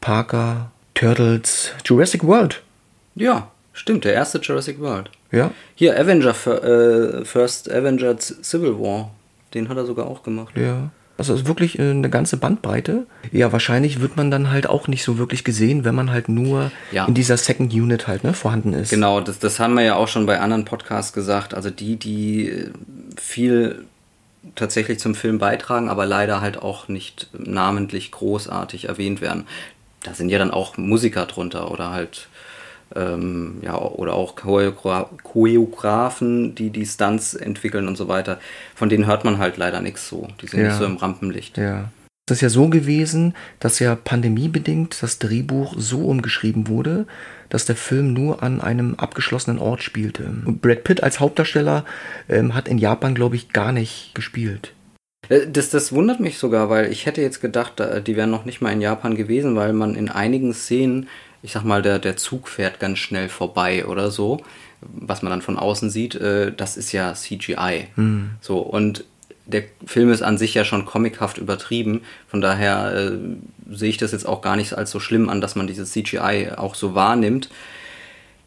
Parker, 0.01 0.71
Turtles, 0.99 1.71
Jurassic 1.85 2.25
World. 2.25 2.61
Ja, 3.15 3.49
stimmt, 3.71 4.03
der 4.03 4.13
erste 4.13 4.39
Jurassic 4.39 4.81
World. 4.81 5.09
Ja. 5.31 5.51
Hier, 5.75 5.97
Avenger, 5.97 6.31
äh, 6.31 7.23
First 7.23 7.71
Avenger 7.71 8.17
Civil 8.19 8.77
War. 8.77 9.11
Den 9.53 9.69
hat 9.69 9.77
er 9.77 9.85
sogar 9.85 10.07
auch 10.07 10.23
gemacht. 10.23 10.57
Ja. 10.57 10.91
Also 11.17 11.33
ist 11.33 11.47
wirklich 11.47 11.79
äh, 11.79 11.89
eine 11.89 12.09
ganze 12.09 12.35
Bandbreite. 12.35 13.05
Ja, 13.31 13.53
wahrscheinlich 13.53 14.01
wird 14.01 14.17
man 14.17 14.29
dann 14.29 14.51
halt 14.51 14.67
auch 14.67 14.89
nicht 14.89 15.03
so 15.03 15.17
wirklich 15.17 15.45
gesehen, 15.45 15.85
wenn 15.85 15.95
man 15.95 16.11
halt 16.11 16.27
nur 16.27 16.69
ja. 16.91 17.05
in 17.05 17.13
dieser 17.13 17.37
Second 17.37 17.73
Unit 17.73 18.07
halt 18.07 18.25
ne, 18.25 18.33
vorhanden 18.33 18.73
ist. 18.73 18.89
Genau, 18.89 19.21
das, 19.21 19.39
das 19.39 19.57
haben 19.57 19.75
wir 19.75 19.83
ja 19.83 19.95
auch 19.95 20.09
schon 20.09 20.25
bei 20.25 20.41
anderen 20.41 20.65
Podcasts 20.65 21.13
gesagt. 21.13 21.53
Also 21.53 21.69
die, 21.69 21.95
die 21.95 22.49
äh, 22.49 22.71
viel 23.17 23.85
tatsächlich 24.55 24.99
zum 24.99 25.15
Film 25.15 25.39
beitragen, 25.39 25.87
aber 25.87 26.05
leider 26.05 26.41
halt 26.41 26.61
auch 26.61 26.89
nicht 26.89 27.29
namentlich 27.33 28.11
großartig 28.11 28.89
erwähnt 28.89 29.21
werden. 29.21 29.45
Da 30.03 30.13
sind 30.13 30.29
ja 30.29 30.37
dann 30.37 30.51
auch 30.51 30.77
Musiker 30.77 31.25
drunter 31.25 31.71
oder 31.71 31.91
halt 31.91 32.29
ähm, 32.95 33.59
ja, 33.61 33.77
oder 33.77 34.13
auch 34.13 34.35
Choreografen, 34.35 36.55
die 36.55 36.69
die 36.69 36.85
Stunts 36.85 37.33
entwickeln 37.33 37.87
und 37.87 37.97
so 37.97 38.07
weiter. 38.07 38.39
Von 38.75 38.89
denen 38.89 39.05
hört 39.05 39.25
man 39.25 39.37
halt 39.37 39.57
leider 39.57 39.81
nichts 39.81 40.07
so. 40.07 40.27
Die 40.41 40.47
sind 40.47 40.61
ja. 40.61 40.67
nicht 40.67 40.77
so 40.77 40.85
im 40.85 40.97
Rampenlicht. 40.97 41.57
Ja. 41.57 41.91
Es 42.25 42.37
ist 42.37 42.41
ja 42.41 42.49
so 42.49 42.69
gewesen, 42.69 43.33
dass 43.59 43.79
ja 43.79 43.95
pandemiebedingt 43.95 45.01
das 45.01 45.17
Drehbuch 45.17 45.73
so 45.77 46.05
umgeschrieben 46.05 46.67
wurde, 46.67 47.07
dass 47.49 47.65
der 47.65 47.75
Film 47.75 48.13
nur 48.13 48.43
an 48.43 48.61
einem 48.61 48.95
abgeschlossenen 48.95 49.59
Ort 49.59 49.81
spielte. 49.81 50.31
Und 50.45 50.61
Brad 50.61 50.83
Pitt 50.83 51.01
als 51.01 51.19
Hauptdarsteller 51.19 51.85
ähm, 52.27 52.53
hat 52.53 52.67
in 52.67 52.77
Japan, 52.77 53.15
glaube 53.15 53.35
ich, 53.35 53.49
gar 53.49 53.71
nicht 53.71 54.13
gespielt. 54.13 54.73
Äh, 55.27 55.47
das, 55.47 55.69
das 55.69 55.91
wundert 55.91 56.19
mich 56.19 56.37
sogar, 56.37 56.69
weil 56.69 56.91
ich 56.91 57.05
hätte 57.05 57.21
jetzt 57.21 57.41
gedacht, 57.41 57.81
die 58.07 58.15
wären 58.15 58.31
noch 58.31 58.45
nicht 58.45 58.61
mal 58.61 58.71
in 58.71 58.81
Japan 58.81 59.15
gewesen, 59.15 59.55
weil 59.55 59.73
man 59.73 59.95
in 59.95 60.09
einigen 60.09 60.53
Szenen 60.53 61.09
ich 61.41 61.51
sag 61.53 61.63
mal, 61.63 61.81
der, 61.81 61.99
der 61.99 62.17
Zug 62.17 62.47
fährt 62.47 62.79
ganz 62.79 62.99
schnell 62.99 63.29
vorbei 63.29 63.85
oder 63.85 64.11
so, 64.11 64.41
was 64.81 65.21
man 65.21 65.31
dann 65.31 65.41
von 65.41 65.57
außen 65.57 65.89
sieht, 65.89 66.15
äh, 66.15 66.51
das 66.55 66.77
ist 66.77 66.91
ja 66.91 67.13
CGI. 67.13 67.87
Mhm. 67.95 68.31
So, 68.41 68.59
und 68.59 69.05
der 69.45 69.63
Film 69.85 70.11
ist 70.11 70.21
an 70.21 70.37
sich 70.37 70.53
ja 70.53 70.63
schon 70.63 70.85
comichaft 70.85 71.37
übertrieben, 71.37 72.01
von 72.27 72.41
daher 72.41 72.93
äh, 72.93 73.17
sehe 73.71 73.89
ich 73.89 73.97
das 73.97 74.11
jetzt 74.11 74.27
auch 74.27 74.41
gar 74.41 74.55
nicht 74.55 74.73
als 74.73 74.91
so 74.91 74.99
schlimm 74.99 75.29
an, 75.29 75.41
dass 75.41 75.55
man 75.55 75.67
dieses 75.67 75.91
CGI 75.91 76.51
auch 76.55 76.75
so 76.75 76.93
wahrnimmt. 76.93 77.49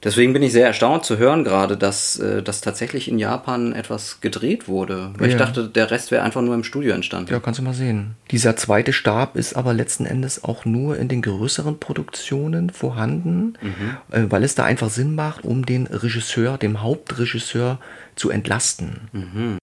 Deswegen 0.05 0.33
bin 0.33 0.43
ich 0.43 0.51
sehr 0.51 0.67
erstaunt 0.67 1.05
zu 1.05 1.17
hören 1.17 1.45
gerade, 1.45 1.77
dass 1.77 2.19
äh, 2.19 2.43
das 2.43 2.61
tatsächlich 2.61 3.09
in 3.09 3.19
Japan 3.19 3.73
etwas 3.73 4.21
gedreht 4.21 4.67
wurde. 4.67 5.11
Weil 5.17 5.29
ja. 5.29 5.35
ich 5.35 5.39
dachte, 5.39 5.69
der 5.69 5.91
Rest 5.93 6.11
wäre 6.11 6.25
einfach 6.25 6.43
nur 6.43 6.55
im 6.55 6.65
Studio 6.65 6.93
entstanden. 6.93 7.33
Ja, 7.33 7.39
kannst 7.39 7.61
du 7.61 7.65
mal 7.65 7.75
sehen. 7.75 8.17
Dieser 8.31 8.57
zweite 8.57 8.93
Stab 8.93 9.37
ist 9.37 9.55
aber 9.55 9.73
letzten 9.75 10.05
Endes 10.05 10.43
auch 10.43 10.65
nur 10.65 10.97
in 10.97 11.09
den 11.09 11.23
größeren 11.23 11.79
Produktionen 11.79 12.71
vorhanden, 12.71 13.55
mhm. 13.61 13.97
äh, 14.11 14.25
weil 14.29 14.43
es 14.43 14.57
da 14.57 14.65
einfach 14.65 14.91
Sinn 14.91 15.15
macht, 15.15 15.45
um 15.45 15.65
den 15.65 15.87
Regisseur, 15.87 16.59
dem 16.59 16.83
Hauptregisseur 16.83 17.79
zu 18.17 18.31
entlasten. 18.31 19.09
Mhm. 19.13 19.59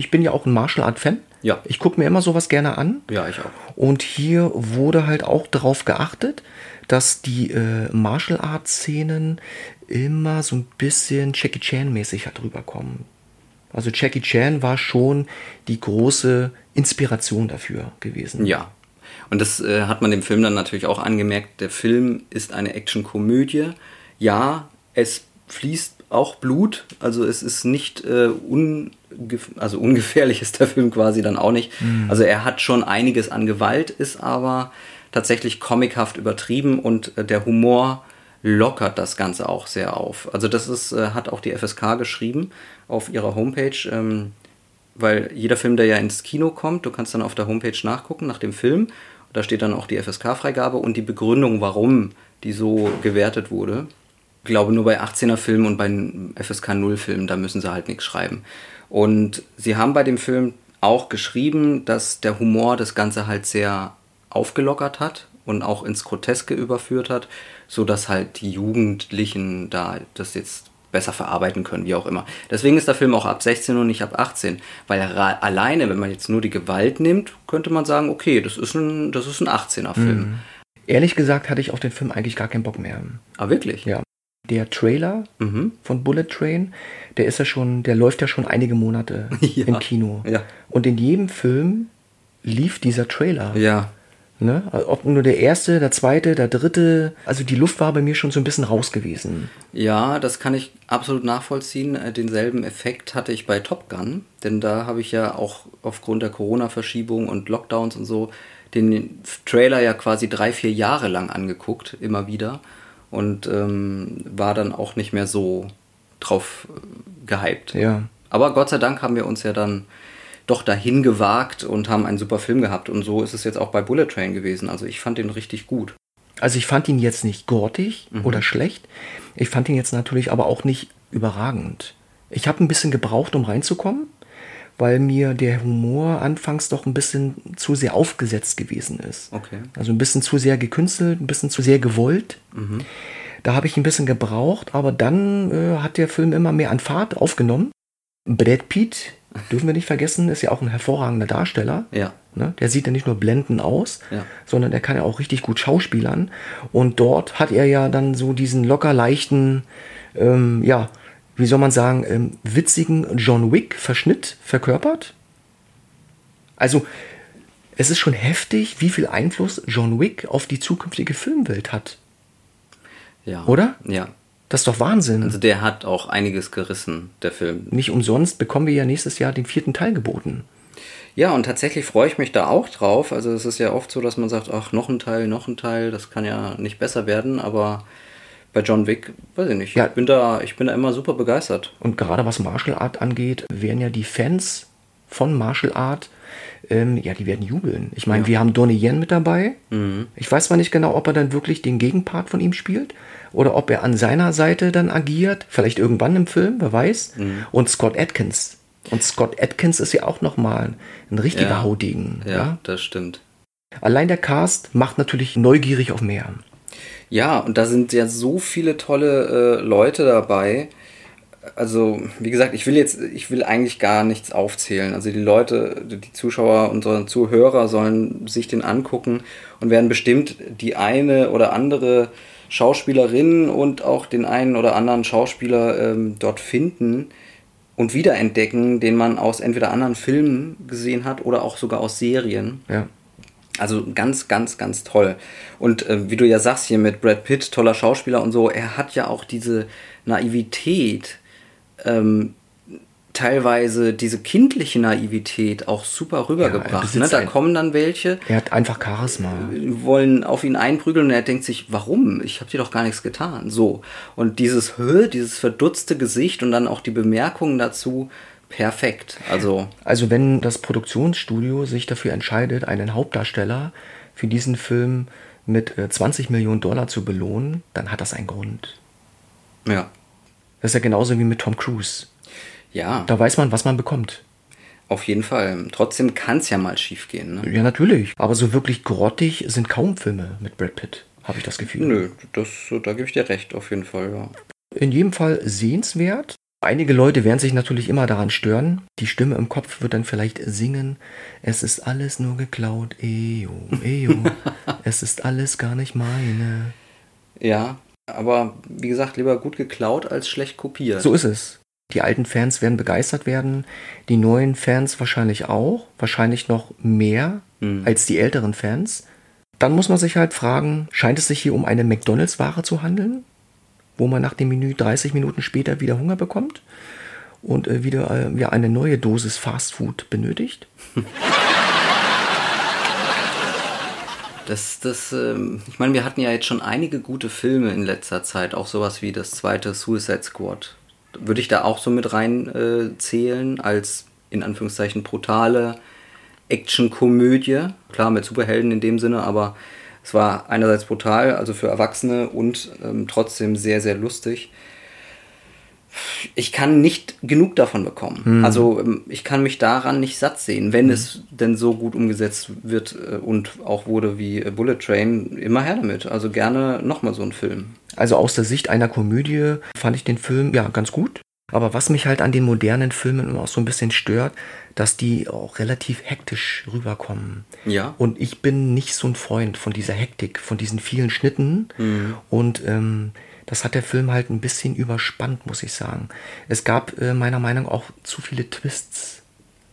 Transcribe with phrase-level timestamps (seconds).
[0.00, 1.18] ich bin ja auch ein Martial Art Fan.
[1.42, 1.60] Ja.
[1.64, 3.02] Ich gucke mir immer sowas gerne an.
[3.10, 3.76] Ja, ich auch.
[3.76, 6.42] Und hier wurde halt auch darauf geachtet,
[6.90, 9.40] dass die äh, Martial Art Szenen
[9.86, 13.04] immer so ein bisschen Jackie Chan mäßig halt rüberkommen.
[13.72, 15.28] Also Jackie Chan war schon
[15.68, 18.44] die große Inspiration dafür gewesen.
[18.44, 18.72] Ja.
[19.30, 21.60] Und das äh, hat man dem Film dann natürlich auch angemerkt.
[21.60, 23.70] Der Film ist eine Actionkomödie.
[24.18, 26.86] Ja, es fließt auch Blut.
[26.98, 31.70] Also es ist nicht äh, ungef also ungefährlich ist der Film quasi dann auch nicht.
[32.08, 34.72] Also er hat schon einiges an Gewalt, ist aber
[35.12, 38.04] tatsächlich comichaft übertrieben und äh, der Humor
[38.42, 40.32] lockert das Ganze auch sehr auf.
[40.32, 42.50] Also das ist, äh, hat auch die FSK geschrieben
[42.88, 44.32] auf ihrer Homepage, ähm,
[44.94, 48.26] weil jeder Film, der ja ins Kino kommt, du kannst dann auf der Homepage nachgucken
[48.26, 48.88] nach dem Film.
[49.32, 52.10] Da steht dann auch die FSK-Freigabe und die Begründung, warum
[52.42, 53.86] die so gewertet wurde.
[54.42, 58.42] Ich glaube, nur bei 18er-Filmen und bei FSK 0-Filmen, da müssen sie halt nichts schreiben.
[58.88, 63.94] Und sie haben bei dem Film auch geschrieben, dass der Humor das Ganze halt sehr
[64.30, 67.28] aufgelockert hat und auch ins Groteske überführt hat,
[67.68, 72.26] so dass halt die Jugendlichen da das jetzt besser verarbeiten können, wie auch immer.
[72.50, 76.10] Deswegen ist der Film auch ab 16 und nicht ab 18, weil alleine, wenn man
[76.10, 79.48] jetzt nur die Gewalt nimmt, könnte man sagen, okay, das ist ein, das ist ein
[79.48, 80.34] 18er Film.
[80.88, 83.00] Ehrlich gesagt hatte ich auf den Film eigentlich gar keinen Bock mehr.
[83.36, 83.84] Ah, wirklich?
[83.84, 84.02] Ja.
[84.48, 85.72] Der Trailer Mhm.
[85.84, 86.74] von Bullet Train,
[87.18, 89.66] der ist ja schon, der läuft ja schon einige Monate Ja.
[89.66, 90.24] im Kino.
[90.26, 90.42] Ja.
[90.70, 91.86] Und in jedem Film
[92.42, 93.54] lief dieser Trailer.
[93.56, 93.92] Ja,
[94.40, 94.62] Ne?
[94.72, 97.12] Also Ob nur der erste, der zweite, der dritte.
[97.26, 99.50] Also die Luft war bei mir schon so ein bisschen raus gewesen.
[99.74, 101.94] Ja, das kann ich absolut nachvollziehen.
[101.94, 106.22] Äh, Denselben Effekt hatte ich bei Top Gun, denn da habe ich ja auch aufgrund
[106.22, 108.30] der Corona-Verschiebung und Lockdowns und so
[108.74, 112.60] den Trailer ja quasi drei, vier Jahre lang angeguckt, immer wieder.
[113.10, 115.66] Und ähm, war dann auch nicht mehr so
[116.20, 117.74] drauf äh, gehypt.
[117.74, 118.04] Ja.
[118.30, 119.84] Aber Gott sei Dank haben wir uns ja dann
[120.50, 122.88] doch dahin gewagt und haben einen super Film gehabt.
[122.88, 124.68] Und so ist es jetzt auch bei Bullet Train gewesen.
[124.68, 125.94] Also ich fand den richtig gut.
[126.40, 128.88] Also ich fand ihn jetzt nicht gortig oder schlecht.
[129.36, 131.94] Ich fand ihn jetzt natürlich aber auch nicht überragend.
[132.30, 134.06] Ich habe ein bisschen gebraucht, um reinzukommen,
[134.78, 139.32] weil mir der Humor anfangs doch ein bisschen zu sehr aufgesetzt gewesen ist.
[139.32, 139.58] Okay.
[139.76, 142.38] Also ein bisschen zu sehr gekünstelt, ein bisschen zu sehr gewollt.
[143.42, 146.80] Da habe ich ein bisschen gebraucht, aber dann äh, hat der Film immer mehr an
[146.80, 147.70] Fahrt aufgenommen.
[148.28, 149.14] Brad Pitt,
[149.50, 151.84] dürfen wir nicht vergessen, ist ja auch ein hervorragender Darsteller.
[151.92, 152.12] Ja.
[152.34, 152.54] Ne?
[152.60, 154.24] Der sieht ja nicht nur blendend aus, Ja.
[154.46, 156.30] sondern er kann ja auch richtig gut schauspielern.
[156.72, 159.62] Und dort hat er ja dann so diesen locker leichten,
[160.14, 160.88] ähm, ja,
[161.36, 165.14] wie soll man sagen, ähm, witzigen John Wick-Verschnitt verkörpert.
[166.56, 166.86] Also,
[167.76, 171.96] es ist schon heftig, wie viel Einfluss John Wick auf die zukünftige Filmwelt hat.
[173.24, 173.44] Ja.
[173.46, 173.76] Oder?
[173.84, 174.08] Ja.
[174.50, 175.22] Das ist doch Wahnsinn.
[175.22, 177.68] Also der hat auch einiges gerissen, der Film.
[177.70, 180.44] Nicht umsonst bekommen wir ja nächstes Jahr den vierten Teil geboten.
[181.14, 183.12] Ja, und tatsächlich freue ich mich da auch drauf.
[183.12, 185.56] Also es ist ja oft so, dass man sagt, ach, noch ein Teil, noch ein
[185.56, 187.84] Teil, das kann ja nicht besser werden, aber
[188.52, 189.76] bei John Wick, weiß ich nicht.
[189.76, 189.86] Ja.
[189.86, 191.72] Ich bin da, ich bin da immer super begeistert.
[191.78, 194.66] Und gerade was Martial Art angeht, werden ja die Fans
[195.06, 196.10] von Martial Art,
[196.70, 197.90] ähm, ja, die werden jubeln.
[197.94, 199.54] Ich meine, wir haben Donnie Yen mit dabei.
[200.16, 202.94] Ich weiß zwar nicht genau, ob er dann wirklich den Gegenpart von ihm spielt
[203.32, 205.46] oder ob er an seiner Seite dann agiert.
[205.48, 207.14] Vielleicht irgendwann im Film, wer weiß.
[207.52, 208.58] Und Scott Atkins.
[208.90, 210.72] Und Scott Atkins ist ja auch nochmal
[211.10, 211.62] ein richtiger Ja.
[211.62, 212.22] Haudegen.
[212.24, 212.58] Ja, Ja?
[212.62, 213.20] das stimmt.
[213.80, 216.30] Allein der Cast macht natürlich neugierig auf mehr.
[217.08, 220.68] Ja, und da sind ja so viele tolle äh, Leute dabei.
[221.56, 224.92] Also, wie gesagt, ich will jetzt, ich will eigentlich gar nichts aufzählen.
[224.92, 229.22] Also die Leute, die Zuschauer, unsere Zuhörer sollen sich den angucken
[229.60, 232.08] und werden bestimmt die eine oder andere
[232.50, 237.08] Schauspielerin und auch den einen oder anderen Schauspieler ähm, dort finden
[237.76, 242.60] und wiederentdecken, den man aus entweder anderen Filmen gesehen hat oder auch sogar aus Serien.
[242.68, 242.86] Ja.
[243.58, 245.16] Also ganz, ganz, ganz toll.
[245.58, 248.76] Und äh, wie du ja sagst hier mit Brad Pitt, toller Schauspieler und so, er
[248.76, 249.66] hat ja auch diese
[250.04, 251.19] Naivität,
[251.84, 252.34] ähm,
[253.12, 256.72] teilweise diese kindliche Naivität auch super er rübergebracht.
[256.72, 256.80] ne?
[256.82, 259.32] besitzt Da ein- kommen dann welche, Er hat einfach Charisma.
[259.66, 262.22] wollen auf ihn einprügeln und er denkt sich, warum?
[262.22, 263.50] Ich habe dir doch gar nichts getan.
[263.50, 263.82] So.
[264.14, 268.10] Und dieses Höhe, dieses verdutzte Gesicht und dann auch die Bemerkungen dazu,
[268.48, 269.18] perfekt.
[269.28, 273.72] Also, Also wenn das Produktionsstudio sich dafür entscheidet, einen Hauptdarsteller
[274.14, 275.08] für diesen Film
[275.46, 278.78] mit äh, 20 Millionen Dollar zu belohnen, dann hat das einen Grund.
[279.66, 279.90] ja.
[280.60, 282.06] Das ist ja genauso wie mit Tom Cruise.
[282.72, 284.22] Ja, Da weiß man, was man bekommt.
[284.88, 285.66] auf jeden Fall.
[285.72, 287.34] Trotzdem kann es ja mal schief gehen.
[287.36, 287.50] Ne?
[287.52, 288.12] Ja, natürlich.
[288.16, 291.86] Aber so wirklich grottig sind kaum Filme mit Brad Pitt, habe ich das Gefühl.
[291.86, 292.48] Nö, das,
[292.82, 294.28] da gebe ich dir recht, auf jeden Fall, ja.
[294.74, 296.34] In jedem Fall sehenswert.
[296.62, 298.82] Einige Leute werden sich natürlich immer daran stören.
[298.98, 300.96] Die Stimme im Kopf wird dann vielleicht singen.
[301.42, 302.96] Es ist alles nur geklaut.
[303.00, 304.14] Ejo, ejo.
[304.84, 306.72] es ist alles gar nicht meine.
[307.40, 307.78] Ja,
[308.16, 311.02] aber wie gesagt, lieber gut geklaut als schlecht kopiert.
[311.02, 311.60] So ist es.
[311.92, 313.64] Die alten Fans werden begeistert werden.
[314.08, 315.86] Die neuen Fans wahrscheinlich auch.
[315.98, 317.82] Wahrscheinlich noch mehr Mhm.
[317.84, 319.04] als die älteren Fans.
[319.58, 323.24] Dann muss man sich halt fragen, scheint es sich hier um eine McDonalds-Ware zu handeln?
[323.98, 326.62] Wo man nach dem Menü 30 Minuten später wieder Hunger bekommt?
[327.42, 330.68] Und äh, wieder äh, ja, eine neue Dosis Fastfood benötigt?
[334.50, 338.24] Das, das, ähm, ich meine, wir hatten ja jetzt schon einige gute Filme in letzter
[338.24, 340.74] Zeit, auch sowas wie das zweite Suicide Squad.
[341.20, 345.76] Würde ich da auch so mit rein äh, als in Anführungszeichen brutale
[346.48, 347.68] Action-Komödie.
[347.92, 349.54] Klar, mit Superhelden in dem Sinne, aber
[350.02, 354.50] es war einerseits brutal, also für Erwachsene und ähm, trotzdem sehr, sehr lustig.
[356.34, 358.44] Ich kann nicht genug davon bekommen.
[358.44, 362.50] Also ähm, ich kann mich daran nicht satt sehen, wenn es denn so gut umgesetzt
[362.62, 366.06] wird äh, und auch wurde wie äh, Bullet Train, immer her damit.
[366.06, 367.66] Also gerne nochmal so einen Film.
[367.96, 371.20] Also aus der Sicht einer Komödie fand ich den Film ja ganz gut.
[371.52, 374.32] Aber was mich halt an den modernen Filmen immer auch so ein bisschen stört,
[374.76, 377.44] dass die auch relativ hektisch rüberkommen.
[377.66, 377.96] Ja.
[377.98, 381.68] Und ich bin nicht so ein Freund von dieser Hektik, von diesen vielen Schnitten.
[382.30, 383.10] Und ähm,
[383.50, 386.08] das hat der Film halt ein bisschen überspannt, muss ich sagen.
[386.48, 389.22] Es gab äh, meiner Meinung nach auch zu viele Twists.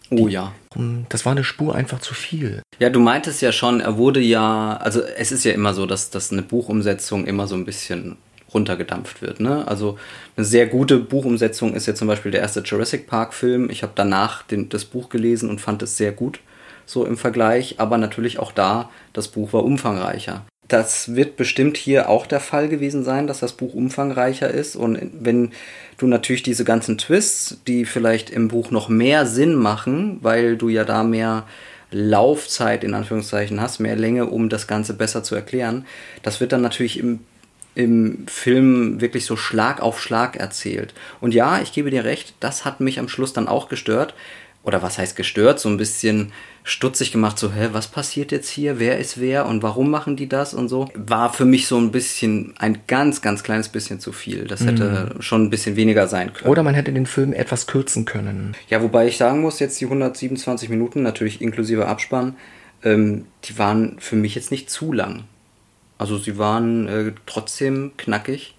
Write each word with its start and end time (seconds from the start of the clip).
Oh 0.09 0.27
ja. 0.27 0.53
Und 0.75 1.05
Das 1.09 1.25
war 1.25 1.31
eine 1.33 1.43
Spur 1.43 1.75
einfach 1.75 1.99
zu 1.99 2.13
viel. 2.13 2.61
Ja, 2.79 2.89
du 2.89 2.99
meintest 2.99 3.41
ja 3.41 3.51
schon, 3.51 3.79
er 3.79 3.97
wurde 3.97 4.19
ja, 4.19 4.77
also 4.77 5.01
es 5.01 5.31
ist 5.31 5.43
ja 5.43 5.51
immer 5.51 5.73
so, 5.73 5.85
dass, 5.85 6.09
dass 6.09 6.31
eine 6.31 6.41
Buchumsetzung 6.41 7.25
immer 7.25 7.47
so 7.47 7.55
ein 7.55 7.65
bisschen 7.65 8.17
runtergedampft 8.53 9.21
wird. 9.21 9.39
Ne? 9.39 9.67
Also 9.67 9.97
eine 10.35 10.45
sehr 10.45 10.67
gute 10.67 10.97
Buchumsetzung 10.97 11.73
ist 11.73 11.85
ja 11.85 11.93
zum 11.93 12.07
Beispiel 12.07 12.31
der 12.31 12.41
erste 12.41 12.61
Jurassic 12.61 13.05
Park 13.07 13.33
Film. 13.33 13.69
Ich 13.69 13.83
habe 13.83 13.93
danach 13.95 14.43
den, 14.43 14.69
das 14.69 14.85
Buch 14.85 15.09
gelesen 15.09 15.49
und 15.49 15.61
fand 15.61 15.83
es 15.83 15.97
sehr 15.97 16.13
gut, 16.13 16.39
so 16.85 17.05
im 17.05 17.17
Vergleich. 17.17 17.79
Aber 17.79 17.97
natürlich 17.97 18.39
auch 18.39 18.51
da, 18.51 18.89
das 19.13 19.27
Buch 19.27 19.53
war 19.53 19.63
umfangreicher. 19.63 20.45
Das 20.67 21.15
wird 21.15 21.37
bestimmt 21.37 21.77
hier 21.77 22.09
auch 22.09 22.25
der 22.25 22.39
Fall 22.39 22.67
gewesen 22.67 23.03
sein, 23.03 23.27
dass 23.27 23.39
das 23.39 23.53
Buch 23.53 23.73
umfangreicher 23.73 24.49
ist. 24.49 24.75
Und 24.75 24.99
wenn 25.19 25.51
du 25.97 26.07
natürlich 26.07 26.43
diese 26.43 26.65
ganzen 26.65 26.97
Twists, 26.97 27.57
die 27.67 27.85
vielleicht 27.85 28.29
im 28.29 28.49
Buch 28.49 28.71
noch 28.71 28.89
mehr 28.89 29.25
Sinn 29.25 29.55
machen, 29.55 30.19
weil 30.21 30.57
du 30.57 30.69
ja 30.69 30.83
da 30.83 31.03
mehr 31.03 31.45
Laufzeit 31.91 32.83
in 32.83 32.93
Anführungszeichen 32.93 33.61
hast, 33.61 33.79
mehr 33.79 33.95
Länge, 33.95 34.25
um 34.25 34.49
das 34.49 34.67
Ganze 34.67 34.93
besser 34.93 35.23
zu 35.23 35.35
erklären, 35.35 35.85
das 36.21 36.41
wird 36.41 36.51
dann 36.51 36.61
natürlich 36.61 36.99
im, 36.99 37.19
im 37.75 38.27
Film 38.27 38.99
wirklich 38.99 39.25
so 39.25 39.37
Schlag 39.37 39.81
auf 39.81 40.01
Schlag 40.01 40.35
erzählt. 40.35 40.93
Und 41.21 41.33
ja, 41.33 41.61
ich 41.61 41.71
gebe 41.71 41.91
dir 41.91 42.03
recht, 42.03 42.33
das 42.39 42.65
hat 42.65 42.81
mich 42.81 42.99
am 42.99 43.07
Schluss 43.07 43.31
dann 43.31 43.47
auch 43.47 43.69
gestört. 43.69 44.15
Oder 44.67 44.83
was 44.83 44.97
heißt 44.97 45.15
gestört? 45.15 45.61
So 45.61 45.69
ein 45.69 45.77
bisschen 45.77 46.33
stutzig 46.65 47.13
gemacht, 47.13 47.39
so, 47.39 47.53
hä, 47.53 47.69
was 47.71 47.87
passiert 47.87 48.33
jetzt 48.33 48.49
hier? 48.49 48.79
Wer 48.79 48.99
ist 48.99 49.17
wer 49.17 49.45
und 49.45 49.63
warum 49.63 49.89
machen 49.89 50.17
die 50.17 50.27
das 50.27 50.53
und 50.53 50.67
so? 50.67 50.89
War 50.93 51.31
für 51.31 51.45
mich 51.45 51.67
so 51.67 51.77
ein 51.77 51.91
bisschen, 51.91 52.53
ein 52.59 52.79
ganz, 52.85 53.21
ganz 53.21 53.43
kleines 53.43 53.69
bisschen 53.69 54.01
zu 54.01 54.11
viel. 54.11 54.43
Das 54.43 54.65
hätte 54.65 55.15
schon 55.21 55.43
ein 55.43 55.49
bisschen 55.49 55.77
weniger 55.77 56.09
sein 56.09 56.33
können. 56.33 56.51
Oder 56.51 56.63
man 56.63 56.75
hätte 56.75 56.91
den 56.91 57.05
Film 57.05 57.31
etwas 57.31 57.65
kürzen 57.65 58.03
können. 58.03 58.57
Ja, 58.67 58.83
wobei 58.83 59.07
ich 59.07 59.15
sagen 59.15 59.39
muss, 59.39 59.59
jetzt 59.59 59.79
die 59.79 59.85
127 59.85 60.67
Minuten, 60.67 61.01
natürlich 61.01 61.41
inklusive 61.41 61.87
Abspann, 61.87 62.35
ähm, 62.83 63.25
die 63.45 63.57
waren 63.57 63.95
für 63.99 64.17
mich 64.17 64.35
jetzt 64.35 64.51
nicht 64.51 64.69
zu 64.69 64.91
lang. 64.91 65.23
Also 65.97 66.17
sie 66.17 66.37
waren 66.37 66.89
äh, 66.89 67.13
trotzdem 67.25 67.93
knackig. 67.95 68.53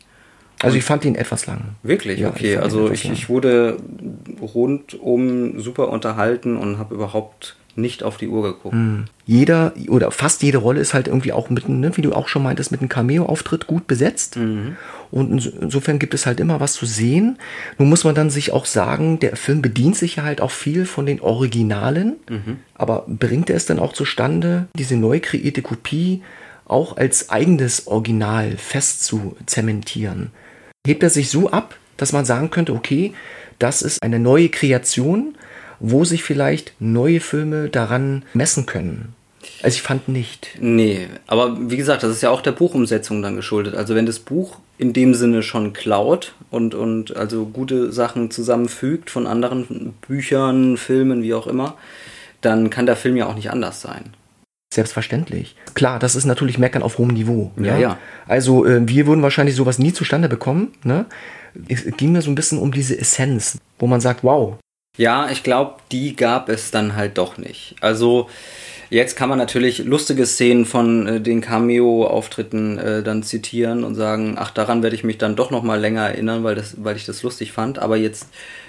Also 0.63 0.77
ich 0.77 0.85
fand 0.85 1.05
ihn 1.05 1.15
etwas 1.15 1.47
lang. 1.47 1.61
Wirklich, 1.83 2.19
Ja, 2.21 2.29
ich 2.29 2.35
okay. 2.35 2.53
fand 2.55 2.61
ihn 2.61 2.65
Also 2.65 2.91
ich, 2.91 3.11
ich 3.11 3.29
wurde 3.29 3.77
rundum 4.55 5.61
super 5.61 5.89
unterhalten 5.89 6.57
und 6.57 6.79
habe 6.79 6.95
überhaupt 6.95 7.57
nicht 7.77 8.03
auf 8.03 8.17
die 8.17 8.27
Uhr 8.27 8.43
geguckt. 8.43 8.75
Jeder 9.25 9.73
oder 9.89 10.11
fast 10.11 10.43
jede 10.43 10.59
Rolle 10.59 10.81
ist 10.81 10.95
halt 10.95 11.07
irgendwie 11.07 11.33
auch 11.33 11.49
mit, 11.49 11.67
einem, 11.67 11.79
ne, 11.79 11.97
wie 11.97 12.03
du 12.03 12.13
auch 12.13 12.27
schon 12.27 12.43
meintest, 12.43 12.73
mit 12.73 12.81
einem 12.81 12.89
Cameo-Auftritt 12.89 13.69
gut 13.69 13.87
besetzt. 13.87 14.37
Und 14.37 15.33
inso- 15.33 15.53
insofern 15.61 16.01
gibt 16.01 16.13
es 16.15 16.27
halt 16.27 16.41
immer 16.41 16.59
was 16.59 16.73
zu 16.73 16.87
sehen. 16.87 17.39
Nun 17.79 17.89
muss 17.89 18.03
man 18.03 18.17
dann 18.17 18.31
sich 18.31 18.51
auch 18.53 18.67
sagen, 18.67 19.21
der 19.21 19.37
Film 19.37 19.63
bedient 19.63 19.95
sich 19.97 20.17
ja 20.17 20.25
halt 20.25 20.41
auch 20.41 20.51
viel 20.51 20.87
von 20.87 21.07
den 21.07 21.21
Originalen, 21.21 22.17
aber 22.75 23.05
bringt 23.07 23.49
er 23.49 23.57
es 23.57 23.67
dann 23.67 23.79
auch 23.79 23.93
zustande, 23.93 24.67
diese 24.77 24.97
neu 24.97 25.21
kreierte 25.21 25.63
Kopie 25.63 26.23
auch 26.65 26.97
als 26.97 27.31
eigenes 27.31 27.87
Original 27.87 28.57
fest 28.57 29.05
zu 29.05 29.37
zementieren? 29.47 30.33
Hebt 30.89 31.03
er 31.03 31.11
sich 31.11 31.31
so 31.31 31.51
ab, 31.51 31.77
dass 31.97 32.13
man 32.13 32.25
sagen 32.25 32.51
könnte, 32.51 32.73
okay, 32.73 33.13
das 33.59 33.83
ist 33.83 34.03
eine 34.03 34.19
neue 34.19 34.49
Kreation, 34.49 35.37
wo 35.81 36.05
sich 36.05 36.25
vielleicht 36.25 36.73
neue 36.81 37.21
Filme 37.21 37.69
daran 37.69 38.25
messen 38.33 38.67
können. 38.67 39.15
Also 39.63 39.77
ich 39.77 39.83
fand 39.83 40.09
nicht. 40.09 40.51
Nee, 40.61 41.09
aber 41.27 41.71
wie 41.71 41.77
gesagt, 41.77 42.03
das 42.03 42.11
ist 42.11 42.23
ja 42.23 42.31
auch 42.31 42.41
der 42.41 42.53
Buchumsetzung 42.53 43.23
dann 43.23 43.37
geschuldet. 43.37 43.75
Also 43.75 43.95
wenn 43.95 44.07
das 44.07 44.19
Buch 44.19 44.59
in 44.79 44.93
dem 44.93 45.15
Sinne 45.15 45.43
schon 45.43 45.73
klaut 45.73 46.35
und, 46.51 46.75
und 46.75 47.17
also 47.17 47.45
gute 47.47 47.93
Sachen 47.93 48.31
zusammenfügt 48.31 49.11
von 49.11 49.27
anderen 49.27 49.95
Büchern, 50.07 50.77
Filmen, 50.77 51.23
wie 51.23 51.35
auch 51.35 51.47
immer, 51.47 51.77
dann 52.41 52.71
kann 52.71 52.87
der 52.87 52.97
Film 52.97 53.17
ja 53.17 53.27
auch 53.27 53.35
nicht 53.35 53.51
anders 53.51 53.81
sein. 53.81 54.15
Selbstverständlich. 54.73 55.57
Klar, 55.75 55.99
das 55.99 56.15
ist 56.15 56.27
natürlich 56.27 56.59
Meckern 56.59 56.83
auf 56.83 56.99
hohem 56.99 57.09
Niveau. 57.09 57.53
Ja, 57.57 57.79
ja. 57.79 57.99
Also 58.27 58.67
äh, 58.67 58.87
wir 58.87 59.07
würden 59.07 59.23
wahrscheinlich 59.23 59.57
sowas 59.57 59.79
nie 59.79 59.93
zustande 59.93 60.29
bekommen. 60.29 60.73
Ne? 60.83 61.07
Es 61.69 61.85
ging 61.97 62.13
mir 62.13 62.21
so 62.21 62.31
ein 62.31 62.35
bisschen 62.35 62.59
um 62.59 62.71
diese 62.73 62.99
Essenz, 62.99 63.59
wo 63.79 63.87
man 63.87 64.01
sagt, 64.01 64.25
wow, 64.25 64.59
Ja, 64.99 65.31
ich 65.31 65.43
glaube, 65.43 65.77
die 65.91 66.17
gab 66.17 66.49
es 66.49 66.71
dann 66.71 66.97
halt 66.97 67.17
doch 67.17 67.39
nicht. 67.39 67.77
Also 67.81 68.29
jetzt 68.91 69.17
kann 69.17 69.31
man 69.31 69.39
natürlich 69.39 69.79
lustige 69.79 70.27
Szenen 70.27 70.67
von 70.67 71.07
äh, 71.07 71.21
den 71.21 71.41
Cameo-Auftritten 71.41 72.79
äh, 72.79 73.03
dann 73.03 73.23
zitieren 73.23 73.85
und 73.85 73.95
sagen, 73.95 74.35
ach, 74.39 74.51
daran 74.51 74.83
werde 74.83 74.97
ich 74.97 75.05
mich 75.05 75.17
dann 75.17 75.37
doch 75.37 75.51
noch 75.51 75.63
mal 75.63 75.81
länger 75.81 76.03
erinnern, 76.03 76.45
weil, 76.45 76.57
das, 76.57 76.83
weil 76.85 76.97
ich 76.97 77.07
das 77.07 77.23
lustig 77.23 77.53
fand. 77.53 77.79
Aber 77.79 77.97
jetzt 77.97 78.29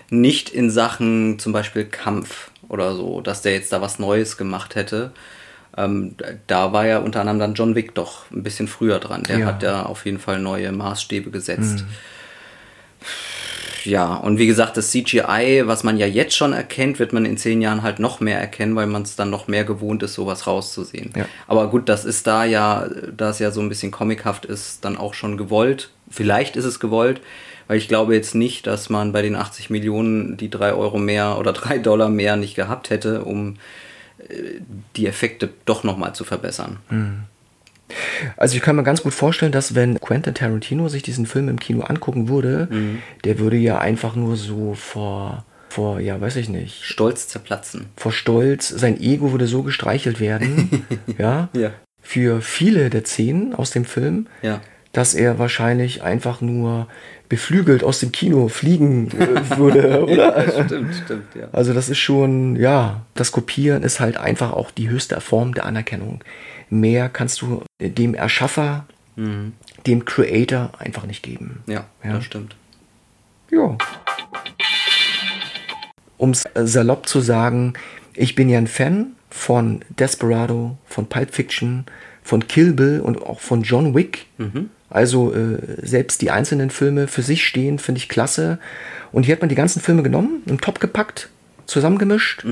nicht 0.10 0.50
in 0.50 0.70
Sachen 0.70 1.40
zum 1.40 1.52
Beispiel 1.52 1.84
Kampf 1.84 2.52
oder 2.70 2.96
so, 2.96 3.22
dass 3.22 3.42
der 3.42 3.54
jetzt 3.54 3.74
da 3.74 3.82
was 3.82 4.00
Neues 4.00 4.38
gemacht 4.38 4.76
hätte. 4.76 5.12
Ähm, 5.80 6.16
da 6.48 6.74
war 6.74 6.86
ja 6.86 7.00
unter 7.00 7.22
anderem 7.22 7.40
dann 7.40 7.54
John 7.54 7.74
Wick 7.76 7.96
doch 7.96 8.30
ein 8.32 8.44
bisschen 8.44 8.68
früher 8.68 9.00
dran. 9.00 9.24
Der 9.24 9.40
Ja. 9.40 9.46
hat 9.46 9.64
ja 9.64 9.84
auf 9.86 10.06
jeden 10.06 10.20
Fall 10.20 10.40
neue 10.40 10.72
Maßstäbe 10.72 11.32
gesetzt. 11.32 11.86
Ja, 13.86 14.16
und 14.16 14.38
wie 14.38 14.48
gesagt, 14.48 14.76
das 14.76 14.92
CGI, 14.92 15.64
was 15.66 15.84
man 15.84 15.98
ja 15.98 16.06
jetzt 16.06 16.36
schon 16.36 16.52
erkennt, 16.52 17.00
wird 17.00 17.14
man 17.14 17.24
in 17.26 17.38
zehn 17.38 17.62
Jahren 17.62 17.82
halt 17.82 18.00
noch 18.00 18.20
mehr 18.20 18.38
erkennen, 18.40 18.76
weil 18.76 18.88
man 18.88 19.04
es 19.04 19.16
dann 19.16 19.30
noch 19.30 19.48
mehr 19.48 19.64
gewohnt 19.64 20.04
ist, 20.04 20.16
sowas 20.16 20.48
rauszusehen. 20.48 21.12
Ja. 21.16 21.26
Aber 21.48 21.70
gut, 21.70 21.88
das 21.88 22.04
ist 22.04 22.28
da 22.28 22.44
ja, 22.44 22.88
da 23.16 23.30
es 23.30 23.40
ja 23.40 23.52
so 23.52 23.62
ein 23.62 23.70
bisschen 23.70 23.92
comichaft 23.92 24.44
ist, 24.46 24.84
dann 24.84 24.98
auch 24.98 25.14
schon 25.14 25.38
gewollt. 25.38 25.92
Vielleicht 26.10 26.58
ist 26.58 26.66
es 26.66 26.82
gewollt, 26.82 27.22
weil 27.68 27.78
ich 27.78 27.88
glaube 27.88 28.16
jetzt 28.16 28.36
nicht, 28.36 28.68
dass 28.68 28.90
man 28.90 29.14
bei 29.14 29.22
den 29.22 29.38
80 29.38 29.70
Millionen 29.70 30.36
die 30.36 30.50
drei 30.50 30.74
Euro 30.74 30.98
mehr 30.98 31.38
oder 31.40 31.54
drei 31.54 31.78
Dollar 31.78 32.10
mehr 32.10 32.36
nicht 32.36 32.56
gehabt 32.56 32.90
hätte, 32.90 33.24
um 33.24 33.56
die 34.96 35.08
Effekte 35.08 35.50
doch 35.66 35.84
nochmal 35.84 36.14
zu 36.14 36.24
verbessern. 36.24 36.78
Also 38.38 38.56
ich 38.56 38.62
kann 38.62 38.76
mir 38.76 38.84
ganz 38.84 39.02
gut 39.02 39.14
vorstellen, 39.14 39.52
dass 39.52 39.74
wenn 39.74 40.00
Quentin 40.00 40.36
Tarantino 40.36 40.90
sich 40.90 41.02
diesen 41.02 41.26
Film 41.26 41.50
im 41.50 41.60
Kino 41.60 41.82
angucken 41.82 42.28
würde, 42.30 42.68
der 43.24 43.40
würde 43.40 43.58
ja 43.58 43.80
einfach 43.80 44.16
nur 44.16 44.36
so 44.38 44.76
vor, 44.76 45.44
vor, 45.70 46.00
ja, 46.00 46.20
weiß 46.22 46.36
ich 46.36 46.50
nicht, 46.50 46.84
Stolz 46.84 47.28
zerplatzen. 47.28 47.88
vor 47.96 48.12
Stolz, 48.12 48.68
sein 48.70 49.00
Ego 49.02 49.32
würde 49.32 49.48
so 49.48 49.64
gestreichelt 49.64 50.20
werden, 50.20 50.86
ja, 51.18 51.50
Ja. 51.54 51.72
für 52.02 52.42
viele 52.42 52.90
der 52.92 53.06
Szenen 53.06 53.56
aus 53.56 53.72
dem 53.72 53.86
Film, 53.86 54.28
Ja. 54.44 54.62
Dass 54.92 55.14
er 55.14 55.38
wahrscheinlich 55.40 56.02
einfach 56.04 56.42
nur 56.42 56.88
beflügelt 57.30 57.84
aus 57.84 58.00
dem 58.00 58.12
Kino 58.12 58.48
fliegen 58.48 59.10
äh, 59.20 59.58
würde, 59.58 60.04
oder? 60.04 60.14
Ja, 60.48 60.66
stimmt, 60.66 60.96
stimmt, 60.96 61.36
ja. 61.36 61.48
Also 61.52 61.74
das 61.74 61.90
ist 61.90 62.00
schon, 62.00 62.56
ja, 62.56 63.02
das 63.14 63.32
Kopieren 63.32 63.84
ist 63.84 64.00
halt 64.00 64.18
einfach 64.18 64.52
auch 64.54 64.72
die 64.72 64.90
höchste 64.90 65.22
Form 65.22 65.54
der 65.54 65.66
Anerkennung. 65.66 66.24
Mehr 66.72 67.08
kannst 67.10 67.42
du 67.42 67.64
dem 67.82 68.14
Erschaffer, 68.16 68.86
dem 69.16 70.06
Creator 70.06 70.72
einfach 70.80 71.06
nicht 71.06 71.22
geben. 71.24 71.62
Ja, 71.68 71.86
Ja. 72.04 72.14
das 72.14 72.24
stimmt. 72.26 72.56
Ja. 73.52 73.78
Um 76.18 76.32
es 76.32 76.46
salopp 76.56 77.08
zu 77.08 77.20
sagen, 77.22 77.74
ich 78.14 78.36
bin 78.36 78.50
ja 78.50 78.58
ein 78.58 78.68
Fan 78.68 79.14
von 79.30 79.82
Desperado, 79.90 80.78
von 80.86 81.08
Pulp 81.08 81.34
Fiction, 81.34 81.86
von 82.24 82.48
Kill 82.48 82.74
Bill 82.74 83.00
und 83.02 83.22
auch 83.22 83.40
von 83.40 83.62
John 83.64 83.96
Wick. 83.96 84.26
Also 84.90 85.34
äh, 85.34 85.86
selbst 85.86 86.22
die 86.22 86.32
einzelnen 86.32 86.70
Filme 86.70 87.08
für 87.08 87.22
sich 87.22 87.46
stehen, 87.46 87.80
finde 87.80 88.00
ich 88.00 88.10
klasse. 88.10 88.60
Und 89.12 89.24
hier 89.24 89.34
hat 89.36 89.42
man 89.42 89.50
die 89.50 89.56
ganzen 89.56 89.82
Filme 89.82 90.04
genommen, 90.04 90.44
im 90.46 90.62
Top 90.62 90.80
gepackt, 90.80 91.30
zusammengemischt 91.66 92.44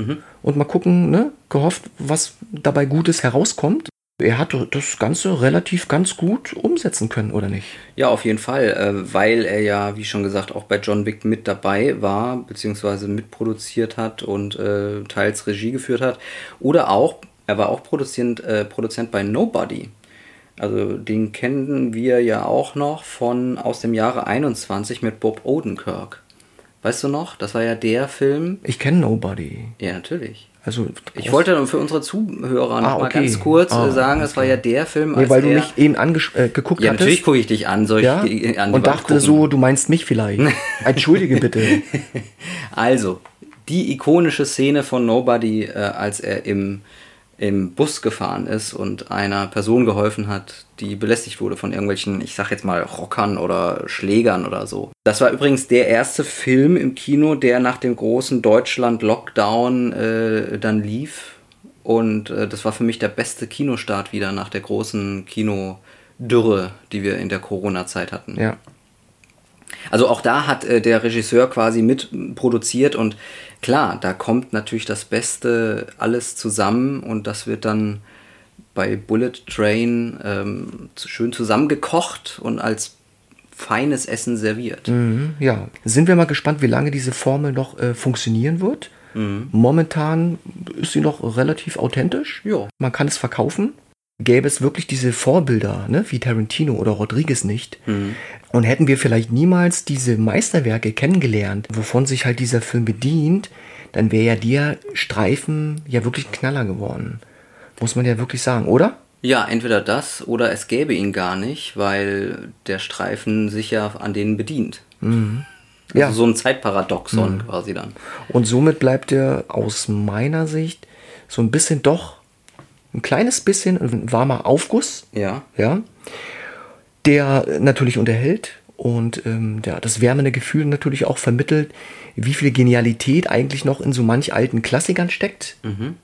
und 0.42 0.56
mal 0.56 0.64
gucken, 0.64 1.10
ne, 1.10 1.32
gehofft, 1.48 1.84
was 1.98 2.34
dabei 2.52 2.84
Gutes 2.84 3.22
herauskommt. 3.22 3.88
Er 4.20 4.38
hat 4.38 4.56
das 4.72 4.98
Ganze 4.98 5.40
relativ 5.42 5.86
ganz 5.86 6.16
gut 6.16 6.52
umsetzen 6.52 7.08
können, 7.08 7.30
oder 7.30 7.48
nicht? 7.48 7.66
Ja, 7.94 8.08
auf 8.08 8.24
jeden 8.24 8.38
Fall, 8.38 8.64
äh, 8.70 9.14
weil 9.14 9.44
er 9.44 9.60
ja, 9.60 9.96
wie 9.96 10.04
schon 10.04 10.24
gesagt, 10.24 10.52
auch 10.52 10.64
bei 10.64 10.78
John 10.78 11.06
Wick 11.06 11.24
mit 11.24 11.46
dabei 11.46 12.02
war, 12.02 12.44
beziehungsweise 12.44 13.06
mitproduziert 13.06 13.96
hat 13.96 14.24
und 14.24 14.58
äh, 14.58 15.04
teils 15.04 15.46
Regie 15.46 15.70
geführt 15.70 16.00
hat. 16.00 16.18
Oder 16.58 16.90
auch, 16.90 17.18
er 17.46 17.58
war 17.58 17.68
auch 17.68 17.84
Produzent, 17.84 18.40
äh, 18.40 18.64
Produzent 18.64 19.12
bei 19.12 19.22
Nobody. 19.22 19.90
Also 20.58 20.94
den 20.96 21.32
kennen 21.32 21.94
wir 21.94 22.20
ja 22.20 22.44
auch 22.44 22.74
noch 22.74 23.04
von 23.04 23.58
aus 23.58 23.80
dem 23.80 23.94
Jahre 23.94 24.26
21 24.26 25.02
mit 25.02 25.20
Bob 25.20 25.40
Odenkirk. 25.44 26.22
Weißt 26.82 27.02
du 27.04 27.08
noch? 27.08 27.36
Das 27.36 27.54
war 27.54 27.62
ja 27.62 27.74
der 27.74 28.08
Film. 28.08 28.58
Ich 28.62 28.78
kenne 28.78 28.98
Nobody. 28.98 29.64
Ja, 29.80 29.92
natürlich. 29.94 30.48
Also 30.64 30.86
Ich 31.14 31.32
wollte 31.32 31.66
für 31.66 31.78
unsere 31.78 32.02
Zuhörer 32.02 32.80
noch 32.80 32.88
Ah, 32.88 32.98
mal 32.98 33.06
okay. 33.06 33.20
ganz 33.20 33.40
kurz 33.40 33.72
Ah, 33.72 33.90
sagen, 33.90 34.20
es 34.20 34.36
war 34.36 34.44
ja 34.44 34.56
der 34.56 34.84
Film, 34.84 35.12
Nee, 35.16 35.28
weil 35.28 35.40
du 35.42 35.48
mich 35.48 35.72
eben 35.78 35.94
äh, 35.94 36.48
geguckt 36.48 36.82
Ja, 36.82 36.88
hattest. 36.90 37.00
natürlich 37.00 37.22
gucke 37.22 37.38
ich 37.38 37.46
dich 37.46 37.66
an, 37.68 37.86
soll 37.86 38.00
ich 38.00 38.04
ja? 38.04 38.22
die- 38.22 38.58
an 38.58 38.74
und 38.74 38.86
dachte 38.86 39.02
gucken? 39.04 39.20
so, 39.20 39.46
du 39.46 39.56
meinst 39.56 39.88
mich 39.88 40.04
vielleicht. 40.04 40.40
Entschuldige 40.84 41.38
bitte. 41.38 41.62
Also, 42.72 43.20
die 43.68 43.92
ikonische 43.92 44.44
Szene 44.44 44.82
von 44.82 45.06
Nobody, 45.06 45.64
äh, 45.64 45.72
als 45.74 46.20
er 46.20 46.44
im, 46.46 46.82
im 47.38 47.72
Bus 47.74 48.02
gefahren 48.02 48.48
ist 48.48 48.74
und 48.74 49.12
einer 49.12 49.46
Person 49.46 49.84
geholfen 49.86 50.26
hat, 50.26 50.66
die 50.80 50.96
belästigt 50.96 51.40
wurde 51.40 51.56
von 51.56 51.72
irgendwelchen, 51.72 52.20
ich 52.20 52.34
sag 52.34 52.50
jetzt 52.50 52.64
mal, 52.64 52.82
Rockern 52.82 53.38
oder 53.38 53.84
Schlägern 53.86 54.44
oder 54.44 54.66
so. 54.66 54.90
Das 55.04 55.20
war 55.20 55.30
übrigens 55.30 55.68
der 55.68 55.86
erste 55.86 56.24
Film 56.24 56.76
im 56.76 56.96
Kino, 56.96 57.36
der 57.36 57.60
nach 57.60 57.76
dem 57.76 57.94
großen 57.94 58.42
Deutschland-Lockdown 58.42 59.92
äh, 59.92 60.58
dann 60.58 60.82
lief. 60.82 61.36
Und 61.84 62.30
äh, 62.30 62.48
das 62.48 62.64
war 62.64 62.72
für 62.72 62.84
mich 62.84 62.98
der 62.98 63.08
beste 63.08 63.46
Kinostart 63.46 64.12
wieder 64.12 64.32
nach 64.32 64.48
der 64.48 64.60
großen 64.60 65.24
Kinodürre, 65.24 66.72
die 66.90 67.04
wir 67.04 67.18
in 67.18 67.28
der 67.28 67.38
Corona-Zeit 67.38 68.10
hatten. 68.10 68.38
Ja. 68.38 68.56
Also 69.90 70.08
auch 70.08 70.20
da 70.20 70.46
hat 70.46 70.64
äh, 70.64 70.80
der 70.80 71.02
Regisseur 71.02 71.48
quasi 71.48 71.82
mit 71.82 72.08
produziert 72.34 72.96
und 72.96 73.16
klar, 73.62 73.98
da 74.00 74.12
kommt 74.12 74.52
natürlich 74.52 74.84
das 74.84 75.04
Beste 75.04 75.88
alles 75.98 76.36
zusammen 76.36 77.00
und 77.02 77.26
das 77.26 77.46
wird 77.46 77.64
dann 77.64 78.00
bei 78.74 78.96
Bullet 78.96 79.32
Train 79.46 80.20
ähm, 80.22 80.90
schön 80.96 81.32
zusammengekocht 81.32 82.38
und 82.40 82.60
als 82.60 82.96
feines 83.50 84.06
Essen 84.06 84.36
serviert. 84.36 84.86
Mhm, 84.86 85.34
ja. 85.40 85.68
Sind 85.84 86.06
wir 86.06 86.14
mal 86.14 86.26
gespannt, 86.26 86.62
wie 86.62 86.68
lange 86.68 86.92
diese 86.92 87.10
Formel 87.10 87.52
noch 87.52 87.78
äh, 87.78 87.94
funktionieren 87.94 88.60
wird. 88.60 88.90
Mhm. 89.14 89.48
Momentan 89.50 90.38
ist 90.76 90.92
sie 90.92 91.00
noch 91.00 91.36
relativ 91.36 91.76
authentisch. 91.76 92.42
Ja. 92.44 92.68
Man 92.78 92.92
kann 92.92 93.08
es 93.08 93.18
verkaufen. 93.18 93.72
Gäbe 94.20 94.48
es 94.48 94.60
wirklich 94.60 94.88
diese 94.88 95.12
Vorbilder, 95.12 95.86
ne, 95.88 96.04
wie 96.08 96.18
Tarantino 96.18 96.74
oder 96.74 96.90
Rodriguez 96.90 97.44
nicht, 97.44 97.78
Mhm. 97.86 98.16
und 98.50 98.64
hätten 98.64 98.88
wir 98.88 98.98
vielleicht 98.98 99.30
niemals 99.30 99.84
diese 99.84 100.16
Meisterwerke 100.18 100.92
kennengelernt, 100.92 101.68
wovon 101.72 102.04
sich 102.04 102.24
halt 102.26 102.40
dieser 102.40 102.60
Film 102.60 102.84
bedient, 102.84 103.48
dann 103.92 104.10
wäre 104.10 104.24
ja 104.24 104.34
der 104.34 104.76
Streifen 104.92 105.82
ja 105.86 106.02
wirklich 106.04 106.26
ein 106.26 106.32
Knaller 106.32 106.64
geworden. 106.64 107.20
Muss 107.80 107.94
man 107.94 108.04
ja 108.06 108.18
wirklich 108.18 108.42
sagen, 108.42 108.66
oder? 108.66 108.98
Ja, 109.22 109.46
entweder 109.48 109.80
das 109.80 110.26
oder 110.26 110.50
es 110.50 110.66
gäbe 110.66 110.94
ihn 110.94 111.12
gar 111.12 111.36
nicht, 111.36 111.76
weil 111.76 112.48
der 112.66 112.80
Streifen 112.80 113.48
sich 113.50 113.70
ja 113.70 113.86
an 114.00 114.14
denen 114.14 114.36
bedient. 114.36 114.80
Also 115.00 115.14
Ja. 115.94 116.10
so 116.10 116.26
ein 116.26 116.34
Zeitparadoxon 116.34 117.44
quasi 117.46 117.72
dann. 117.72 117.92
Und 118.30 118.46
somit 118.48 118.80
bleibt 118.80 119.12
er 119.12 119.44
aus 119.46 119.86
meiner 119.86 120.48
Sicht 120.48 120.88
so 121.28 121.40
ein 121.40 121.52
bisschen 121.52 121.82
doch, 121.82 122.17
ein 122.98 123.02
kleines 123.02 123.40
bisschen 123.40 123.78
ein 123.80 124.12
warmer 124.12 124.44
Aufguss, 124.46 125.06
Ja. 125.12 125.42
ja, 125.56 125.80
der 127.06 127.46
natürlich 127.60 127.96
unterhält 127.98 128.52
und 128.76 129.22
ähm, 129.26 129.62
der 129.62 129.80
das 129.80 130.00
wärmende 130.00 130.30
Gefühl 130.32 130.64
natürlich 130.66 131.04
auch 131.06 131.18
vermittelt, 131.18 131.72
wie 132.16 132.34
viel 132.34 132.50
Genialität 132.50 133.30
eigentlich 133.30 133.64
noch 133.64 133.80
in 133.80 133.92
so 133.92 134.02
manch 134.02 134.34
alten 134.34 134.60
Klassikern 134.62 135.08
steckt, 135.10 135.56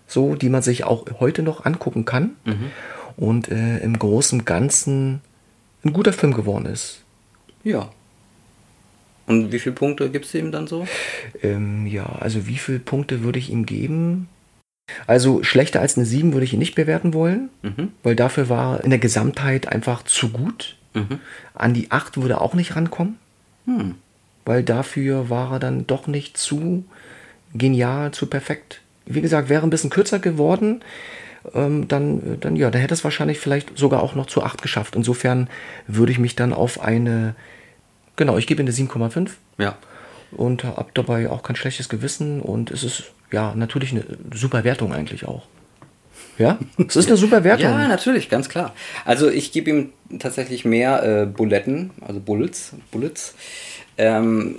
so 0.06 0.34
die 0.36 0.48
man 0.48 0.62
sich 0.62 0.84
auch 0.84 1.04
heute 1.20 1.42
noch 1.42 1.64
angucken 1.64 2.04
kann 2.04 2.30
und 3.16 3.48
äh, 3.50 3.78
im 3.78 3.98
Großen 3.98 4.40
und 4.40 4.44
Ganzen 4.46 5.20
ein 5.84 5.92
guter 5.92 6.12
Film 6.12 6.32
geworden 6.32 6.66
ist. 6.66 7.02
Ja. 7.64 7.90
Und 9.26 9.52
wie 9.52 9.58
viele 9.58 9.74
Punkte 9.74 10.10
gibst 10.10 10.34
du 10.34 10.38
ihm 10.38 10.52
dann 10.52 10.66
so? 10.66 10.86
Ähm, 11.42 11.86
ja, 11.86 12.04
also 12.20 12.46
wie 12.46 12.56
viele 12.58 12.78
Punkte 12.78 13.22
würde 13.24 13.38
ich 13.38 13.50
ihm 13.50 13.66
geben? 13.66 14.28
Also 15.06 15.42
schlechter 15.42 15.80
als 15.80 15.96
eine 15.96 16.06
7 16.06 16.32
würde 16.32 16.44
ich 16.44 16.52
ihn 16.52 16.58
nicht 16.58 16.74
bewerten 16.74 17.14
wollen, 17.14 17.48
weil 18.02 18.16
dafür 18.16 18.48
war 18.48 18.76
er 18.78 18.84
in 18.84 18.90
der 18.90 18.98
Gesamtheit 18.98 19.66
einfach 19.68 20.02
zu 20.02 20.30
gut. 20.30 20.76
An 21.54 21.74
die 21.74 21.90
8 21.90 22.18
würde 22.18 22.34
er 22.34 22.40
auch 22.42 22.54
nicht 22.54 22.76
rankommen, 22.76 23.18
weil 24.44 24.62
dafür 24.62 25.28
war 25.30 25.52
er 25.54 25.58
dann 25.58 25.86
doch 25.86 26.06
nicht 26.06 26.36
zu 26.36 26.84
genial, 27.54 28.12
zu 28.12 28.26
perfekt. 28.26 28.80
Wie 29.06 29.20
gesagt, 29.20 29.48
wäre 29.48 29.64
ein 29.64 29.70
bisschen 29.70 29.90
kürzer 29.90 30.18
geworden, 30.18 30.82
ähm, 31.54 31.88
dann, 31.88 32.38
dann 32.40 32.56
ja, 32.56 32.70
dann 32.70 32.80
hätte 32.80 32.94
es 32.94 33.04
wahrscheinlich 33.04 33.38
vielleicht 33.38 33.76
sogar 33.76 34.02
auch 34.02 34.14
noch 34.14 34.26
zu 34.26 34.42
8 34.42 34.62
geschafft. 34.62 34.96
Insofern 34.96 35.48
würde 35.86 36.12
ich 36.12 36.18
mich 36.18 36.36
dann 36.36 36.52
auf 36.52 36.80
eine, 36.80 37.34
genau, 38.16 38.38
ich 38.38 38.46
gebe 38.46 38.62
ihm 38.62 38.66
eine 38.66 38.74
7,5 38.74 39.30
Ja. 39.58 39.76
Und 40.36 40.64
habe 40.64 40.90
dabei 40.94 41.30
auch 41.30 41.42
kein 41.42 41.56
schlechtes 41.56 41.88
Gewissen 41.88 42.40
und 42.40 42.70
es 42.70 42.84
ist 42.84 43.04
ja 43.32 43.54
natürlich 43.54 43.92
eine 43.92 44.04
super 44.32 44.64
Wertung 44.64 44.92
eigentlich 44.92 45.26
auch. 45.26 45.46
Ja, 46.38 46.58
es 46.86 46.96
ist 46.96 47.08
eine 47.08 47.16
super 47.16 47.44
Wertung. 47.44 47.70
Ja, 47.70 47.88
natürlich, 47.88 48.28
ganz 48.28 48.48
klar. 48.48 48.74
Also 49.04 49.28
ich 49.28 49.52
gebe 49.52 49.70
ihm 49.70 49.92
tatsächlich 50.18 50.64
mehr 50.64 51.02
äh, 51.02 51.26
Buletten, 51.26 51.90
also 52.00 52.20
Bullets, 52.20 52.72
Bullets. 52.90 53.34
Ähm, 53.96 54.56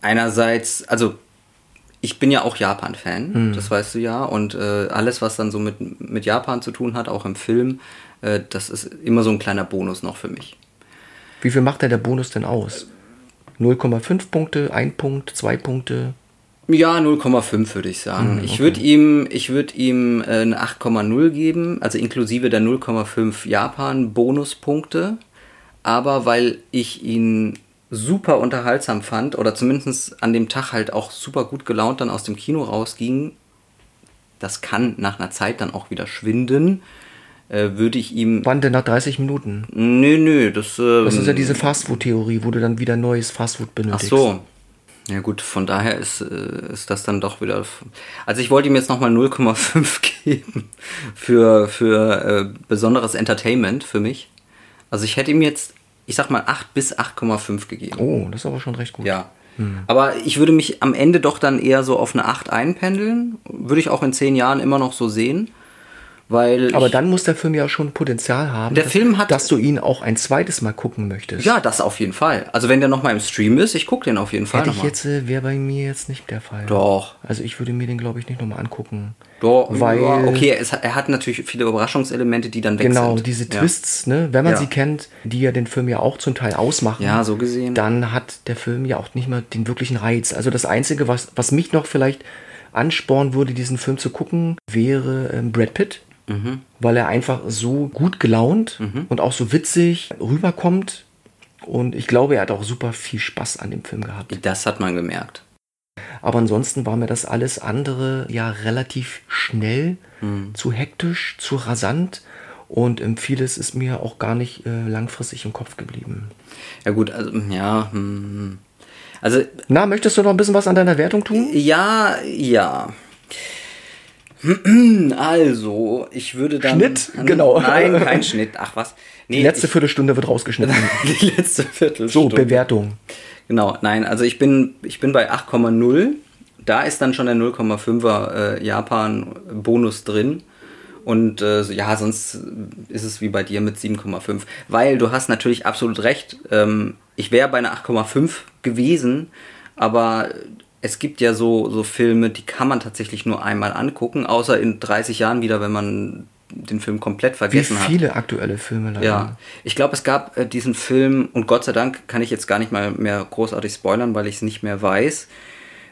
einerseits, 0.00 0.86
also 0.86 1.16
ich 2.00 2.18
bin 2.18 2.30
ja 2.30 2.42
auch 2.42 2.56
Japan-Fan, 2.56 3.52
das 3.54 3.70
weißt 3.70 3.94
du 3.96 3.98
ja, 3.98 4.24
und 4.24 4.54
äh, 4.54 4.88
alles, 4.88 5.20
was 5.20 5.36
dann 5.36 5.50
so 5.50 5.58
mit, 5.58 6.00
mit 6.00 6.24
Japan 6.24 6.62
zu 6.62 6.70
tun 6.70 6.94
hat, 6.94 7.08
auch 7.08 7.26
im 7.26 7.34
Film, 7.34 7.80
äh, 8.22 8.40
das 8.48 8.70
ist 8.70 8.84
immer 9.04 9.22
so 9.22 9.30
ein 9.30 9.38
kleiner 9.38 9.64
Bonus 9.64 10.02
noch 10.02 10.16
für 10.16 10.28
mich. 10.28 10.56
Wie 11.42 11.50
viel 11.50 11.60
macht 11.60 11.82
der 11.82 11.88
der 11.88 11.98
Bonus 11.98 12.30
denn 12.30 12.44
aus? 12.44 12.86
0,5 13.60 14.30
Punkte, 14.30 14.72
1 14.72 14.94
Punkt, 14.96 15.30
2 15.30 15.56
Punkte. 15.56 16.14
Ja, 16.68 16.96
0,5 16.98 17.74
würde 17.74 17.88
ich 17.88 18.00
sagen. 18.00 18.38
Hm, 18.38 18.44
Ich 18.44 18.60
würde 18.60 18.80
ihm, 18.80 19.26
ich 19.30 19.50
würde 19.50 19.74
ihm 19.74 20.22
äh, 20.22 20.40
eine 20.42 20.62
8,0 20.62 21.30
geben, 21.30 21.82
also 21.82 21.98
inklusive 21.98 22.48
der 22.48 22.60
0,5 22.60 23.48
Japan-Bonuspunkte. 23.48 25.18
Aber 25.82 26.26
weil 26.26 26.58
ich 26.70 27.02
ihn 27.02 27.58
super 27.90 28.38
unterhaltsam 28.38 29.02
fand 29.02 29.36
oder 29.36 29.54
zumindest 29.54 30.22
an 30.22 30.32
dem 30.32 30.48
Tag 30.48 30.72
halt 30.72 30.92
auch 30.92 31.10
super 31.10 31.44
gut 31.44 31.66
gelaunt 31.66 32.00
dann 32.00 32.10
aus 32.10 32.22
dem 32.22 32.36
Kino 32.36 32.62
rausging, 32.62 33.32
das 34.38 34.60
kann 34.60 34.94
nach 34.98 35.18
einer 35.18 35.30
Zeit 35.30 35.60
dann 35.60 35.74
auch 35.74 35.90
wieder 35.90 36.06
schwinden, 36.06 36.82
äh, 37.50 37.70
würde 37.76 37.98
ich 37.98 38.14
ihm. 38.14 38.40
Wann 38.44 38.60
denn 38.60 38.72
nach 38.72 38.84
30 38.84 39.18
Minuten? 39.18 39.66
Nö, 39.72 40.16
nö, 40.18 40.50
das. 40.52 40.78
ähm, 40.78 41.04
Das 41.04 41.14
ist 41.16 41.26
ja 41.26 41.32
diese 41.34 41.54
Fastfood-Theorie, 41.54 42.40
wo 42.44 42.50
du 42.50 42.60
dann 42.60 42.78
wieder 42.78 42.96
neues 42.96 43.30
Fastfood 43.30 43.68
Ach 43.70 43.74
benötigst. 43.74 44.08
so. 44.08 44.40
Ja 45.08 45.20
gut, 45.20 45.40
von 45.42 45.66
daher 45.66 45.98
ist, 45.98 46.20
äh, 46.20 46.72
ist 46.72 46.88
das 46.90 47.02
dann 47.02 47.20
doch 47.20 47.40
wieder. 47.40 47.64
Also 48.26 48.40
ich 48.40 48.50
wollte 48.50 48.68
ihm 48.68 48.76
jetzt 48.76 48.88
nochmal 48.88 49.10
0,5 49.10 50.00
geben 50.24 50.68
für, 51.14 51.66
für 51.68 52.24
äh, 52.54 52.58
besonderes 52.68 53.14
Entertainment 53.14 53.82
für 53.82 53.98
mich. 53.98 54.30
Also 54.90 55.04
ich 55.04 55.16
hätte 55.16 55.32
ihm 55.32 55.42
jetzt, 55.42 55.74
ich 56.06 56.14
sag 56.14 56.30
mal, 56.30 56.44
8 56.46 56.72
bis 56.74 56.96
8,5 56.96 57.66
gegeben. 57.68 57.98
Oh, 57.98 58.28
das 58.30 58.42
ist 58.42 58.46
aber 58.46 58.60
schon 58.60 58.74
recht 58.76 58.92
gut. 58.92 59.06
Ja. 59.06 59.30
Aber 59.88 60.16
ich 60.24 60.38
würde 60.38 60.52
mich 60.52 60.82
am 60.82 60.94
Ende 60.94 61.20
doch 61.20 61.38
dann 61.38 61.58
eher 61.58 61.82
so 61.82 61.98
auf 61.98 62.14
eine 62.14 62.24
8 62.24 62.50
einpendeln. 62.50 63.36
Würde 63.44 63.80
ich 63.80 63.90
auch 63.90 64.02
in 64.02 64.12
10 64.14 64.34
Jahren 64.34 64.58
immer 64.60 64.78
noch 64.78 64.92
so 64.94 65.08
sehen. 65.08 65.50
Weil 66.30 66.72
Aber 66.76 66.88
dann 66.88 67.10
muss 67.10 67.24
der 67.24 67.34
Film 67.34 67.54
ja 67.54 67.68
schon 67.68 67.90
Potenzial 67.90 68.52
haben, 68.52 68.76
Der 68.76 68.84
dass, 68.84 68.92
Film 68.92 69.18
hat- 69.18 69.32
dass 69.32 69.48
du 69.48 69.56
ihn 69.56 69.80
auch 69.80 70.00
ein 70.00 70.16
zweites 70.16 70.62
Mal 70.62 70.72
gucken 70.72 71.08
möchtest. 71.08 71.44
ja, 71.44 71.58
das 71.58 71.80
auf 71.80 71.98
jeden 71.98 72.12
Fall. 72.12 72.46
Also 72.52 72.68
wenn 72.68 72.78
der 72.78 72.88
nochmal 72.88 73.12
im 73.12 73.18
Stream 73.20 73.58
ist, 73.58 73.74
ich 73.74 73.84
gucke 73.84 74.04
den 74.04 74.16
auf 74.16 74.32
jeden 74.32 74.46
Fall 74.46 74.60
Hätte 74.60 74.70
ich 74.70 74.82
jetzt, 74.84 75.04
äh, 75.04 75.26
wäre 75.26 75.42
bei 75.42 75.54
mir 75.56 75.86
jetzt 75.86 76.08
nicht 76.08 76.30
der 76.30 76.40
Fall. 76.40 76.66
Doch. 76.66 77.16
Also 77.24 77.42
ich 77.42 77.58
würde 77.58 77.72
mir 77.72 77.88
den, 77.88 77.98
glaube 77.98 78.20
ich, 78.20 78.28
nicht 78.28 78.40
nochmal 78.40 78.60
angucken. 78.60 79.16
Doch, 79.40 79.68
Weil- 79.70 80.00
ja, 80.00 80.24
okay, 80.24 80.56
es, 80.56 80.72
er 80.72 80.94
hat 80.94 81.08
natürlich 81.08 81.42
viele 81.46 81.64
Überraschungselemente, 81.64 82.48
die 82.48 82.60
dann 82.60 82.78
weg 82.78 82.86
Genau, 82.86 83.16
sind. 83.16 83.26
diese 83.26 83.44
Ja. 83.52 83.58
Twists, 83.60 84.06
ne, 84.06 84.28
wenn 84.30 84.44
man 84.44 84.52
Ja. 84.52 84.58
sie 84.60 84.66
kennt, 84.66 85.08
die 85.24 85.40
ja 85.40 85.50
den 85.50 85.66
Film 85.66 85.88
ja 85.88 85.98
auch 85.98 86.16
zum 86.18 86.36
Teil 86.36 86.54
ausmachen. 86.54 87.02
Ja, 87.04 87.24
so 87.24 87.36
gesehen. 87.38 87.74
Dann 87.74 88.12
hat 88.12 88.46
der 88.46 88.54
Film 88.54 88.84
ja 88.84 88.98
auch 88.98 89.14
nicht 89.14 89.26
mehr 89.28 89.40
den 89.42 89.66
wirklichen 89.66 89.96
Reiz. 89.96 90.32
Also 90.32 90.50
das 90.50 90.64
Einzige, 90.64 91.08
was, 91.08 91.32
was 91.34 91.50
mich 91.50 91.72
noch 91.72 91.86
vielleicht 91.86 92.24
anspornen 92.72 93.34
würde, 93.34 93.52
diesen 93.52 93.78
Film 93.78 93.98
zu 93.98 94.10
gucken, 94.10 94.56
wäre 94.70 95.30
ähm, 95.34 95.50
Brad 95.50 95.74
Pitt. 95.74 96.02
Mhm. 96.30 96.60
Weil 96.78 96.96
er 96.96 97.08
einfach 97.08 97.40
so 97.48 97.88
gut 97.88 98.20
gelaunt 98.20 98.80
und 99.08 99.20
auch 99.20 99.32
so 99.32 99.52
witzig 99.52 100.10
rüberkommt. 100.20 101.04
Und 101.66 101.94
ich 101.94 102.06
glaube, 102.06 102.36
er 102.36 102.42
hat 102.42 102.50
auch 102.50 102.62
super 102.62 102.92
viel 102.92 103.20
Spaß 103.20 103.58
an 103.58 103.70
dem 103.70 103.84
Film 103.84 104.02
gehabt. 104.02 104.38
Das 104.42 104.64
hat 104.64 104.80
man 104.80 104.94
gemerkt. 104.94 105.42
Aber 106.22 106.38
ansonsten 106.38 106.86
war 106.86 106.96
mir 106.96 107.06
das 107.06 107.24
alles 107.24 107.58
andere 107.58 108.26
ja 108.30 108.50
relativ 108.50 109.20
schnell, 109.28 109.96
Mhm. 110.22 110.54
zu 110.54 110.70
hektisch, 110.72 111.36
zu 111.38 111.56
rasant. 111.56 112.22
Und 112.68 113.00
vieles 113.18 113.58
ist 113.58 113.74
mir 113.74 114.00
auch 114.02 114.18
gar 114.18 114.34
nicht 114.34 114.64
äh, 114.66 114.86
langfristig 114.88 115.44
im 115.44 115.52
Kopf 115.52 115.76
geblieben. 115.76 116.28
Ja 116.84 116.92
gut, 116.92 117.10
also 117.10 117.32
ja, 117.50 117.88
hm. 117.90 118.58
also 119.20 119.42
Na, 119.68 119.86
möchtest 119.86 120.16
du 120.18 120.22
noch 120.22 120.30
ein 120.30 120.36
bisschen 120.36 120.54
was 120.54 120.68
an 120.68 120.76
deiner 120.76 120.96
Wertung 120.96 121.24
tun? 121.24 121.48
ja, 121.52 122.14
ja. 122.24 122.92
Also, 125.16 126.06
ich 126.10 126.34
würde 126.34 126.58
dann. 126.58 126.78
Schnitt? 126.78 127.12
Genau. 127.24 127.60
Nein, 127.60 127.98
kein 128.02 128.22
Schnitt. 128.22 128.50
Ach 128.56 128.74
was. 128.76 128.94
Nee, 129.28 129.36
Die 129.38 129.42
letzte 129.42 129.68
Viertelstunde 129.68 130.16
wird 130.16 130.28
rausgeschnitten. 130.28 130.74
ich, 131.04 131.18
die 131.18 131.30
letzte 131.30 131.62
So, 131.62 131.68
Viertelstunde. 131.68 132.36
Bewertung. 132.36 132.92
Genau, 133.48 133.76
nein, 133.82 134.04
also 134.04 134.22
ich 134.22 134.38
bin, 134.38 134.76
ich 134.82 135.00
bin 135.00 135.12
bei 135.12 135.30
8,0. 135.32 136.10
Da 136.64 136.82
ist 136.82 137.00
dann 137.00 137.14
schon 137.14 137.26
der 137.26 137.34
0,5er 137.34 138.34
äh, 138.58 138.64
Japan-Bonus 138.64 140.04
drin. 140.04 140.42
Und 141.04 141.40
äh, 141.42 141.64
so, 141.64 141.72
ja, 141.72 141.96
sonst 141.96 142.38
ist 142.88 143.02
es 143.04 143.20
wie 143.20 143.28
bei 143.30 143.42
dir 143.42 143.60
mit 143.60 143.76
7,5. 143.76 144.42
Weil 144.68 144.98
du 144.98 145.10
hast 145.10 145.28
natürlich 145.28 145.66
absolut 145.66 146.02
recht. 146.02 146.36
Ähm, 146.50 146.94
ich 147.16 147.32
wäre 147.32 147.48
bei 147.48 147.58
einer 147.58 147.74
8,5 147.74 148.30
gewesen, 148.62 149.28
aber 149.76 150.28
es 150.82 150.98
gibt 150.98 151.20
ja 151.20 151.34
so, 151.34 151.68
so 151.70 151.82
Filme, 151.82 152.30
die 152.30 152.42
kann 152.42 152.68
man 152.68 152.80
tatsächlich 152.80 153.26
nur 153.26 153.44
einmal 153.44 153.72
angucken, 153.72 154.26
außer 154.26 154.58
in 154.58 154.80
30 154.80 155.18
Jahren 155.18 155.42
wieder, 155.42 155.60
wenn 155.60 155.72
man 155.72 156.26
den 156.50 156.80
Film 156.80 156.98
komplett 157.00 157.34
Wie 157.34 157.38
vergessen 157.38 157.78
hat. 157.78 157.86
viele 157.86 158.16
aktuelle 158.16 158.58
Filme 158.58 158.92
leider. 158.92 159.06
Ja, 159.06 159.36
ich 159.62 159.76
glaube, 159.76 159.94
es 159.94 160.02
gab 160.02 160.36
äh, 160.36 160.46
diesen 160.46 160.74
Film, 160.74 161.28
und 161.32 161.46
Gott 161.46 161.64
sei 161.64 161.72
Dank 161.72 162.08
kann 162.08 162.22
ich 162.22 162.30
jetzt 162.30 162.46
gar 162.46 162.58
nicht 162.58 162.72
mal 162.72 162.90
mehr 162.92 163.24
großartig 163.28 163.72
spoilern, 163.72 164.14
weil 164.14 164.26
ich 164.26 164.36
es 164.36 164.42
nicht 164.42 164.62
mehr 164.62 164.80
weiß. 164.82 165.28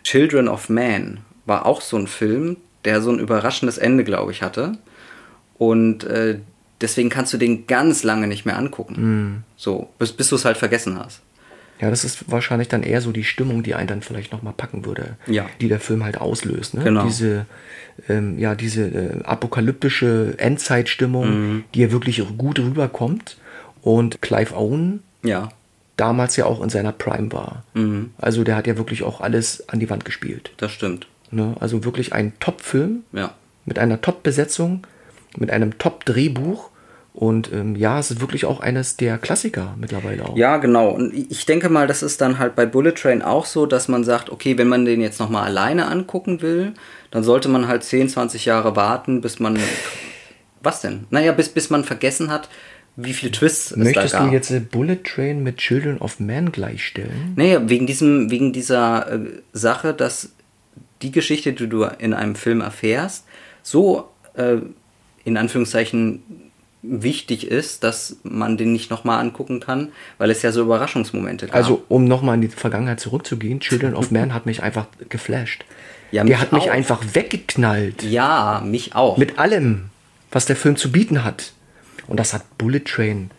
Children 0.05 0.49
of 0.49 0.69
Man 0.69 1.19
war 1.47 1.67
auch 1.67 1.81
so 1.81 1.97
ein 1.97 2.07
Film, 2.07 2.57
der 2.85 3.03
so 3.03 3.11
ein 3.11 3.19
überraschendes 3.19 3.79
Ende, 3.79 4.05
glaube 4.05 4.33
ich, 4.33 4.43
hatte. 4.43 4.79
Und 5.59 6.05
äh, 6.05 6.39
deswegen 6.81 7.09
kannst 7.11 7.33
du 7.33 7.37
den 7.37 7.67
ganz 7.67 8.03
lange 8.03 8.27
nicht 8.27 8.47
mehr 8.47 8.57
angucken. 8.57 9.45
So, 9.57 9.91
bis, 9.99 10.13
bis 10.13 10.29
du 10.29 10.37
es 10.37 10.45
halt 10.45 10.57
vergessen 10.57 10.99
hast. 10.99 11.21
Ja, 11.81 11.91
das 11.91 12.05
ist 12.05 12.31
wahrscheinlich 12.31 12.69
dann 12.69 12.83
eher 12.83 13.01
so 13.01 13.13
die 13.13 13.25
Stimmung, 13.25 13.63
die 13.63 13.75
einen 13.75 13.87
dann 13.89 14.03
vielleicht 14.03 14.33
nochmal 14.33 14.53
packen 14.57 14.85
würde. 14.85 15.17
Ja. 15.27 15.47
Die 15.61 15.69
der 15.69 15.79
Film 15.81 16.05
halt 16.05 16.21
auslöst. 16.21 16.75
Ne? 16.75 16.83
Genau. 16.85 17.05
Diese, 17.05 17.47
ähm, 18.09 18.39
ja, 18.39 18.55
diese 18.55 18.87
äh, 18.87 19.23
apokalyptische 19.25 20.35
Endzeitstimmung, 20.39 21.29
Mhm. 21.59 21.65
die 21.75 21.81
ja 21.81 21.93
wirklich 21.93 22.23
gut 22.37 22.59
rüberkommt. 22.59 23.37
Und 23.83 24.21
Clive 24.23 24.55
Owen 24.57 25.03
Ja, 25.23 25.51
damals 25.97 26.37
ja 26.37 26.47
auch 26.47 26.63
in 26.63 26.69
seiner 26.69 26.93
Prime 26.93 27.33
war. 27.33 27.65
Mhm. 27.75 28.11
Also 28.19 28.45
der 28.45 28.57
hat 28.57 28.67
ja 28.67 28.77
wirklich 28.77 29.03
auch 29.03 29.21
alles 29.21 29.69
an 29.69 29.79
die 29.81 29.89
Wand 29.91 30.05
gespielt. 30.05 30.51
das 30.59 30.73
stimmt. 30.73 31.07
Ne? 31.31 31.55
Also 31.61 31.85
wirklich 31.85 32.13
ein 32.13 32.33
Top-Film 32.41 33.05
Ja. 33.13 33.35
mit 33.67 33.79
einer 33.79 34.01
Top-Besetzung, 34.01 34.87
mit 35.37 35.51
einem 35.51 35.79
Top-Drehbuch. 35.79 36.71
Und 37.19 37.53
ähm, 37.53 37.75
ja, 37.75 37.99
es 37.99 38.13
ist 38.13 38.21
wirklich 38.21 38.45
auch 38.45 38.61
eines 38.61 38.97
der 38.97 39.19
Klassiker 39.19 39.75
mittlerweile 39.77 40.25
auch. 40.25 40.37
Ja, 40.37 40.59
genau. 40.59 40.91
Und 40.91 41.13
ich 41.13 41.47
denke 41.47 41.69
mal, 41.69 41.89
das 41.89 42.05
ist 42.05 42.21
dann 42.21 42.39
halt 42.39 42.55
bei 42.55 42.65
Bullet 42.65 42.93
Train 42.93 43.23
auch 43.23 43.45
so, 43.45 43.67
dass 43.67 43.89
man 43.89 44.05
sagt, 44.05 44.31
okay, 44.31 44.57
wenn 44.57 44.69
man 44.69 44.85
den 44.85 45.01
jetzt 45.01 45.19
nochmal 45.19 45.47
alleine 45.47 45.87
angucken 45.87 46.43
will, 46.43 46.75
dann 47.11 47.25
sollte 47.25 47.49
man 47.49 47.67
halt 47.67 47.83
10, 47.83 48.09
20 48.11 48.45
Jahre 48.45 48.77
warten, 48.77 49.21
bis 49.21 49.41
man. 49.41 49.59
Was 50.63 50.81
denn? 50.81 51.07
Naja, 51.11 51.33
bis, 51.33 51.49
bis 51.49 51.71
man 51.71 51.83
vergessen 51.83 52.31
hat, 52.31 52.49
wie 52.95 53.13
viel 53.13 53.33
Twists 53.33 53.73
es 53.73 53.77
Möchtest 53.77 54.15
du 54.15 54.27
jetzt 54.27 54.71
Bullet 54.71 55.03
Train 55.03 55.43
mit 55.43 55.57
Children 55.57 55.99
of 55.99 56.21
Man 56.21 56.53
gleichstellen? 56.53 57.33
Naja, 57.35 57.69
wegen, 57.69 57.89
diesem, 57.89 58.31
wegen 58.31 58.53
dieser 58.53 59.13
äh, 59.13 59.19
Sache, 59.53 59.93
dass 59.93 60.31
die 61.03 61.11
Geschichte, 61.11 61.53
die 61.53 61.69
du 61.69 61.83
in 61.83 62.15
einem 62.15 62.37
Film 62.37 62.61
erfährst, 62.61 63.25
so 63.65 64.09
äh, 64.35 64.59
in 65.25 65.37
Anführungszeichen 65.37 66.23
wichtig 66.83 67.47
ist, 67.49 67.83
dass 67.85 68.17
man 68.23 68.57
den 68.57 68.73
nicht 68.73 68.91
nochmal 68.91 69.21
angucken 69.21 69.61
kann, 69.61 69.89
weil 70.19 70.31
es 70.31 70.43
ja 70.43 70.53
so 70.53 70.63
Überraschungsmomente 70.63 71.47
gab. 71.47 71.57
Also, 71.57 71.83
um 71.89 72.05
nochmal 72.05 72.37
in 72.37 72.43
die 72.43 72.49
Vergangenheit 72.49 73.01
zurückzugehen, 73.01 73.61
Children 73.61 73.95
of 73.95 74.11
Man 74.11 74.33
hat 74.33 74.47
mich 74.47 74.63
einfach 74.63 74.87
geflasht. 75.09 75.65
Ja, 76.13 76.23
Der 76.25 76.37
mich 76.37 76.41
hat 76.41 76.53
mich 76.53 76.63
auch. 76.71 76.75
einfach 76.75 77.03
weggeknallt. 77.15 78.03
Ja, 78.03 78.63
mich 78.65 78.95
auch. 78.95 79.19
Mit 79.19 79.39
allem, 79.39 79.87
was 80.31 80.47
der 80.47 80.57
Film 80.57 80.77
zu 80.77 80.91
bieten 80.93 81.25
hat. 81.25 81.53
Und 82.07 82.19
das 82.19 82.33
hat 82.33 82.57
Bullet 82.57 82.81
Train 82.81 83.31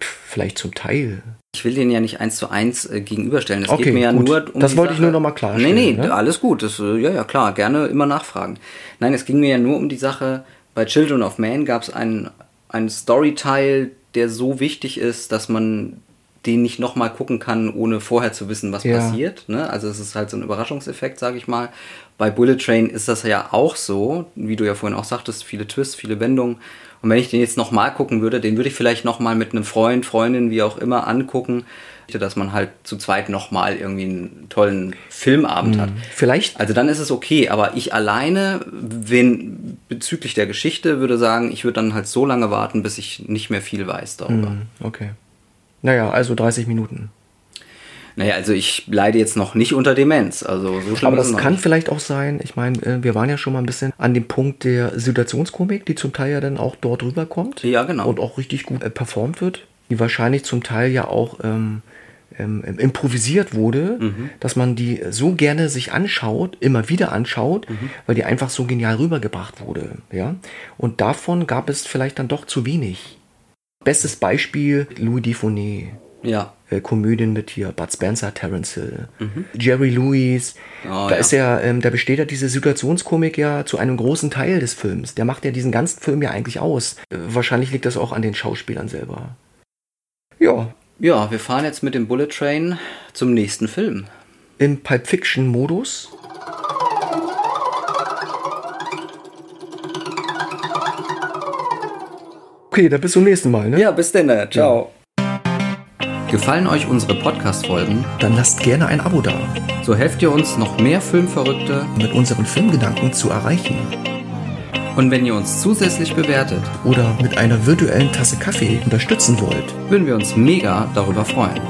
pff, 0.00 0.06
vielleicht 0.28 0.58
zum 0.58 0.72
Teil. 0.74 1.22
ich 1.56 1.64
will 1.64 1.74
den 1.74 1.90
ja 1.90 1.98
nicht 2.00 2.20
eins 2.20 2.36
zu 2.36 2.50
eins 2.50 2.84
äh, 2.88 3.00
gegenüberstellen. 3.00 3.64
Es 3.64 3.70
Okay, 3.70 3.84
geht 3.84 3.94
mir 3.94 4.00
ja 4.00 4.12
gut. 4.12 4.28
nur 4.28 4.54
um 4.54 4.60
Das 4.60 4.76
wollte 4.76 4.92
ich 4.92 5.00
nur 5.00 5.10
noch 5.10 5.18
mal 5.20 5.32
klarstellen, 5.32 5.74
Nee, 5.74 5.92
nee, 5.94 6.06
ne? 6.06 6.14
alles 6.14 6.38
gut. 6.40 6.62
Das, 6.62 6.78
äh, 6.78 6.98
ja, 6.98 7.10
ja, 7.10 7.24
klar. 7.24 7.52
Gerne 7.54 7.86
immer 7.86 8.06
nachfragen. 8.06 8.58
Nein, 9.00 9.14
es 9.14 9.24
ging 9.24 9.40
mir 9.40 9.48
ja 9.48 9.58
nur 9.58 9.76
um 9.76 9.88
die 9.88 9.96
Sache, 9.96 10.44
bei 10.76 10.84
Children 10.84 11.22
of 11.22 11.38
Man 11.38 11.64
gab 11.64 11.82
es 11.82 11.90
einen, 11.90 12.30
einen 12.68 12.90
Storyteil, 12.90 13.92
der 14.14 14.28
so 14.28 14.60
wichtig 14.60 14.98
ist, 14.98 15.32
dass 15.32 15.48
man 15.48 16.02
den 16.44 16.60
nicht 16.62 16.78
nochmal 16.78 17.10
gucken 17.10 17.38
kann, 17.38 17.72
ohne 17.72 17.98
vorher 17.98 18.34
zu 18.34 18.50
wissen, 18.50 18.72
was 18.72 18.84
Ja. 18.84 18.98
passiert. 18.98 19.48
Ne? 19.48 19.68
Also 19.70 19.88
es 19.88 19.98
ist 19.98 20.14
halt 20.14 20.28
so 20.28 20.36
ein 20.36 20.42
Überraschungseffekt, 20.42 21.18
sage 21.18 21.38
ich 21.38 21.48
mal. 21.48 21.70
Bei 22.18 22.30
Bullet 22.30 22.56
Train 22.58 22.90
ist 22.90 23.08
das 23.08 23.22
ja 23.22 23.48
auch 23.52 23.74
so, 23.74 24.26
wie 24.34 24.54
du 24.54 24.64
ja 24.64 24.74
vorhin 24.74 24.96
auch 24.96 25.04
sagtest, 25.04 25.44
viele 25.44 25.66
Twists, 25.66 25.94
viele 25.94 26.20
Wendungen. 26.20 26.58
Und 27.00 27.08
wenn 27.08 27.18
ich 27.18 27.30
den 27.30 27.40
jetzt 27.40 27.56
nochmal 27.56 27.92
gucken 27.94 28.20
würde, 28.20 28.38
den 28.40 28.56
würde 28.56 28.68
ich 28.68 28.74
vielleicht 28.74 29.04
nochmal 29.06 29.34
mit 29.34 29.52
einem 29.52 29.64
Freund, 29.64 30.04
Freundin, 30.04 30.50
wie 30.50 30.62
auch 30.62 30.76
immer, 30.76 31.08
angucken, 31.08 31.64
dass 32.12 32.36
man 32.36 32.52
halt 32.52 32.70
zu 32.84 32.96
zweit 32.96 33.28
nochmal 33.28 33.76
irgendwie 33.76 34.04
einen 34.04 34.46
tollen 34.48 34.94
Filmabend 35.08 35.78
hat. 35.78 35.90
Vielleicht, 36.12 36.58
Also 36.60 36.72
dann 36.74 36.88
ist 36.88 36.98
es 36.98 37.10
okay, 37.10 37.48
aber 37.48 37.76
ich 37.76 37.92
alleine, 37.94 38.60
wenn 38.70 39.78
bezüglich 39.88 40.34
der 40.34 40.46
Geschichte, 40.46 41.00
würde 41.00 41.18
sagen, 41.18 41.50
ich 41.52 41.64
würde 41.64 41.74
dann 41.80 41.94
halt 41.94 42.06
so 42.06 42.24
lange 42.24 42.50
warten, 42.50 42.82
bis 42.82 42.98
ich 42.98 43.28
nicht 43.28 43.50
mehr 43.50 43.62
viel 43.62 43.86
weiß 43.86 44.16
darüber. 44.16 44.52
okay. 44.82 45.10
Naja, 45.82 46.10
also 46.10 46.34
30 46.34 46.66
Minuten. 46.66 47.10
Naja, 48.18 48.34
also 48.34 48.54
ich 48.54 48.84
leide 48.86 49.18
jetzt 49.18 49.36
noch 49.36 49.54
nicht 49.54 49.74
unter 49.74 49.94
Demenz, 49.94 50.42
also 50.42 50.80
so 50.80 50.96
schlimm 50.96 51.08
Aber 51.08 51.16
das 51.18 51.36
kann 51.36 51.52
nicht. 51.52 51.62
vielleicht 51.62 51.90
auch 51.90 52.00
sein, 52.00 52.40
ich 52.42 52.56
meine, 52.56 52.78
äh, 52.82 53.02
wir 53.02 53.14
waren 53.14 53.28
ja 53.28 53.36
schon 53.36 53.52
mal 53.52 53.58
ein 53.58 53.66
bisschen 53.66 53.92
an 53.98 54.14
dem 54.14 54.26
Punkt 54.26 54.64
der 54.64 54.98
Situationskomik, 54.98 55.84
die 55.84 55.94
zum 55.94 56.14
Teil 56.14 56.32
ja 56.32 56.40
dann 56.40 56.56
auch 56.56 56.76
dort 56.76 57.02
rüberkommt. 57.02 57.62
Ja, 57.62 57.82
genau. 57.82 58.08
Und 58.08 58.18
auch 58.18 58.38
richtig 58.38 58.64
gut 58.64 58.82
äh, 58.82 58.88
performt 58.88 59.42
wird. 59.42 59.66
Die 59.90 59.98
wahrscheinlich 60.00 60.44
zum 60.44 60.62
Teil 60.62 60.90
ja 60.90 61.06
auch 61.06 61.38
ähm, 61.44 61.82
ähm, 62.38 62.62
improvisiert 62.78 63.54
wurde, 63.54 63.96
Mhm. 64.00 64.30
dass 64.40 64.56
man 64.56 64.74
die 64.76 65.00
so 65.10 65.32
gerne 65.32 65.68
sich 65.68 65.92
anschaut, 65.92 66.56
immer 66.60 66.88
wieder 66.88 67.12
anschaut, 67.12 67.68
Mhm. 67.70 67.90
weil 68.06 68.14
die 68.14 68.24
einfach 68.24 68.50
so 68.50 68.64
genial 68.64 68.96
rübergebracht 68.96 69.60
wurde. 69.60 69.92
Ja? 70.12 70.34
Und 70.76 71.00
davon 71.00 71.46
gab 71.46 71.70
es 71.70 71.86
vielleicht 71.86 72.18
dann 72.18 72.28
doch 72.28 72.44
zu 72.44 72.66
wenig. 72.66 73.18
Bestes 73.84 74.16
Beispiel 74.16 74.86
Louis 74.98 75.22
Dufournet 75.22 75.84
Ja, 76.22 76.54
äh, 76.70 76.80
Komödien 76.80 77.32
mit 77.32 77.50
hier 77.50 77.68
Bud 77.70 77.92
Spencer, 77.92 78.34
Terence 78.34 78.74
Hill, 78.74 79.06
Jerry 79.56 79.90
Lewis. 79.90 80.56
Mhm. 80.82 80.90
Oh, 80.90 81.06
da 81.08 81.10
ja. 81.10 81.16
ist 81.16 81.30
ja, 81.30 81.60
ähm, 81.60 81.80
da 81.80 81.90
besteht 81.90 82.18
ja 82.18 82.24
diese 82.24 82.48
Situationskomik 82.48 83.38
ja 83.38 83.64
zu 83.64 83.78
einem 83.78 83.96
großen 83.96 84.30
Teil 84.32 84.58
des 84.58 84.74
Films. 84.74 85.14
Der 85.14 85.24
macht 85.24 85.44
ja 85.44 85.52
diesen 85.52 85.70
ganzen 85.70 86.00
Film 86.00 86.20
ja 86.22 86.30
eigentlich 86.32 86.58
aus. 86.58 86.96
Äh, 87.10 87.16
wahrscheinlich 87.28 87.70
liegt 87.70 87.86
das 87.86 87.96
auch 87.96 88.12
an 88.12 88.22
den 88.22 88.34
Schauspielern 88.34 88.88
selber. 88.88 89.36
Ja, 90.46 90.68
ja, 91.00 91.28
wir 91.28 91.40
fahren 91.40 91.64
jetzt 91.64 91.82
mit 91.82 91.96
dem 91.96 92.06
Bullet 92.06 92.28
Train 92.28 92.78
zum 93.12 93.34
nächsten 93.34 93.66
Film. 93.66 94.04
im 94.58 94.80
Pulp 94.80 95.08
Fiction 95.08 95.48
Modus. 95.48 96.08
Okay, 102.70 102.88
dann 102.88 103.00
bis 103.00 103.10
zum 103.10 103.24
nächsten 103.24 103.50
Mal, 103.50 103.70
ne? 103.70 103.80
Ja, 103.80 103.90
bis 103.90 104.12
denn, 104.12 104.30
ciao. 104.52 104.92
Gefallen 106.30 106.68
euch 106.68 106.86
unsere 106.86 107.16
Podcast-Folgen? 107.16 108.04
Dann 108.20 108.36
lasst 108.36 108.60
gerne 108.60 108.86
ein 108.86 109.00
Abo 109.00 109.20
da, 109.22 109.34
So 109.82 109.96
helft 109.96 110.22
ihr 110.22 110.30
uns, 110.30 110.56
noch 110.58 110.78
mehr 110.78 111.00
Filmverrückte 111.00 111.84
mit 111.98 112.12
unseren 112.12 112.46
Filmgedanken 112.46 113.12
zu 113.12 113.30
erreichen. 113.30 113.78
Und 114.96 115.10
wenn 115.10 115.26
ihr 115.26 115.34
uns 115.34 115.60
zusätzlich 115.60 116.14
bewertet 116.14 116.62
oder 116.84 117.14
mit 117.20 117.36
einer 117.36 117.66
virtuellen 117.66 118.10
Tasse 118.12 118.38
Kaffee 118.38 118.80
unterstützen 118.82 119.38
wollt, 119.40 119.74
würden 119.90 120.06
wir 120.06 120.14
uns 120.14 120.36
mega 120.36 120.90
darüber 120.94 121.22
freuen. 121.22 121.60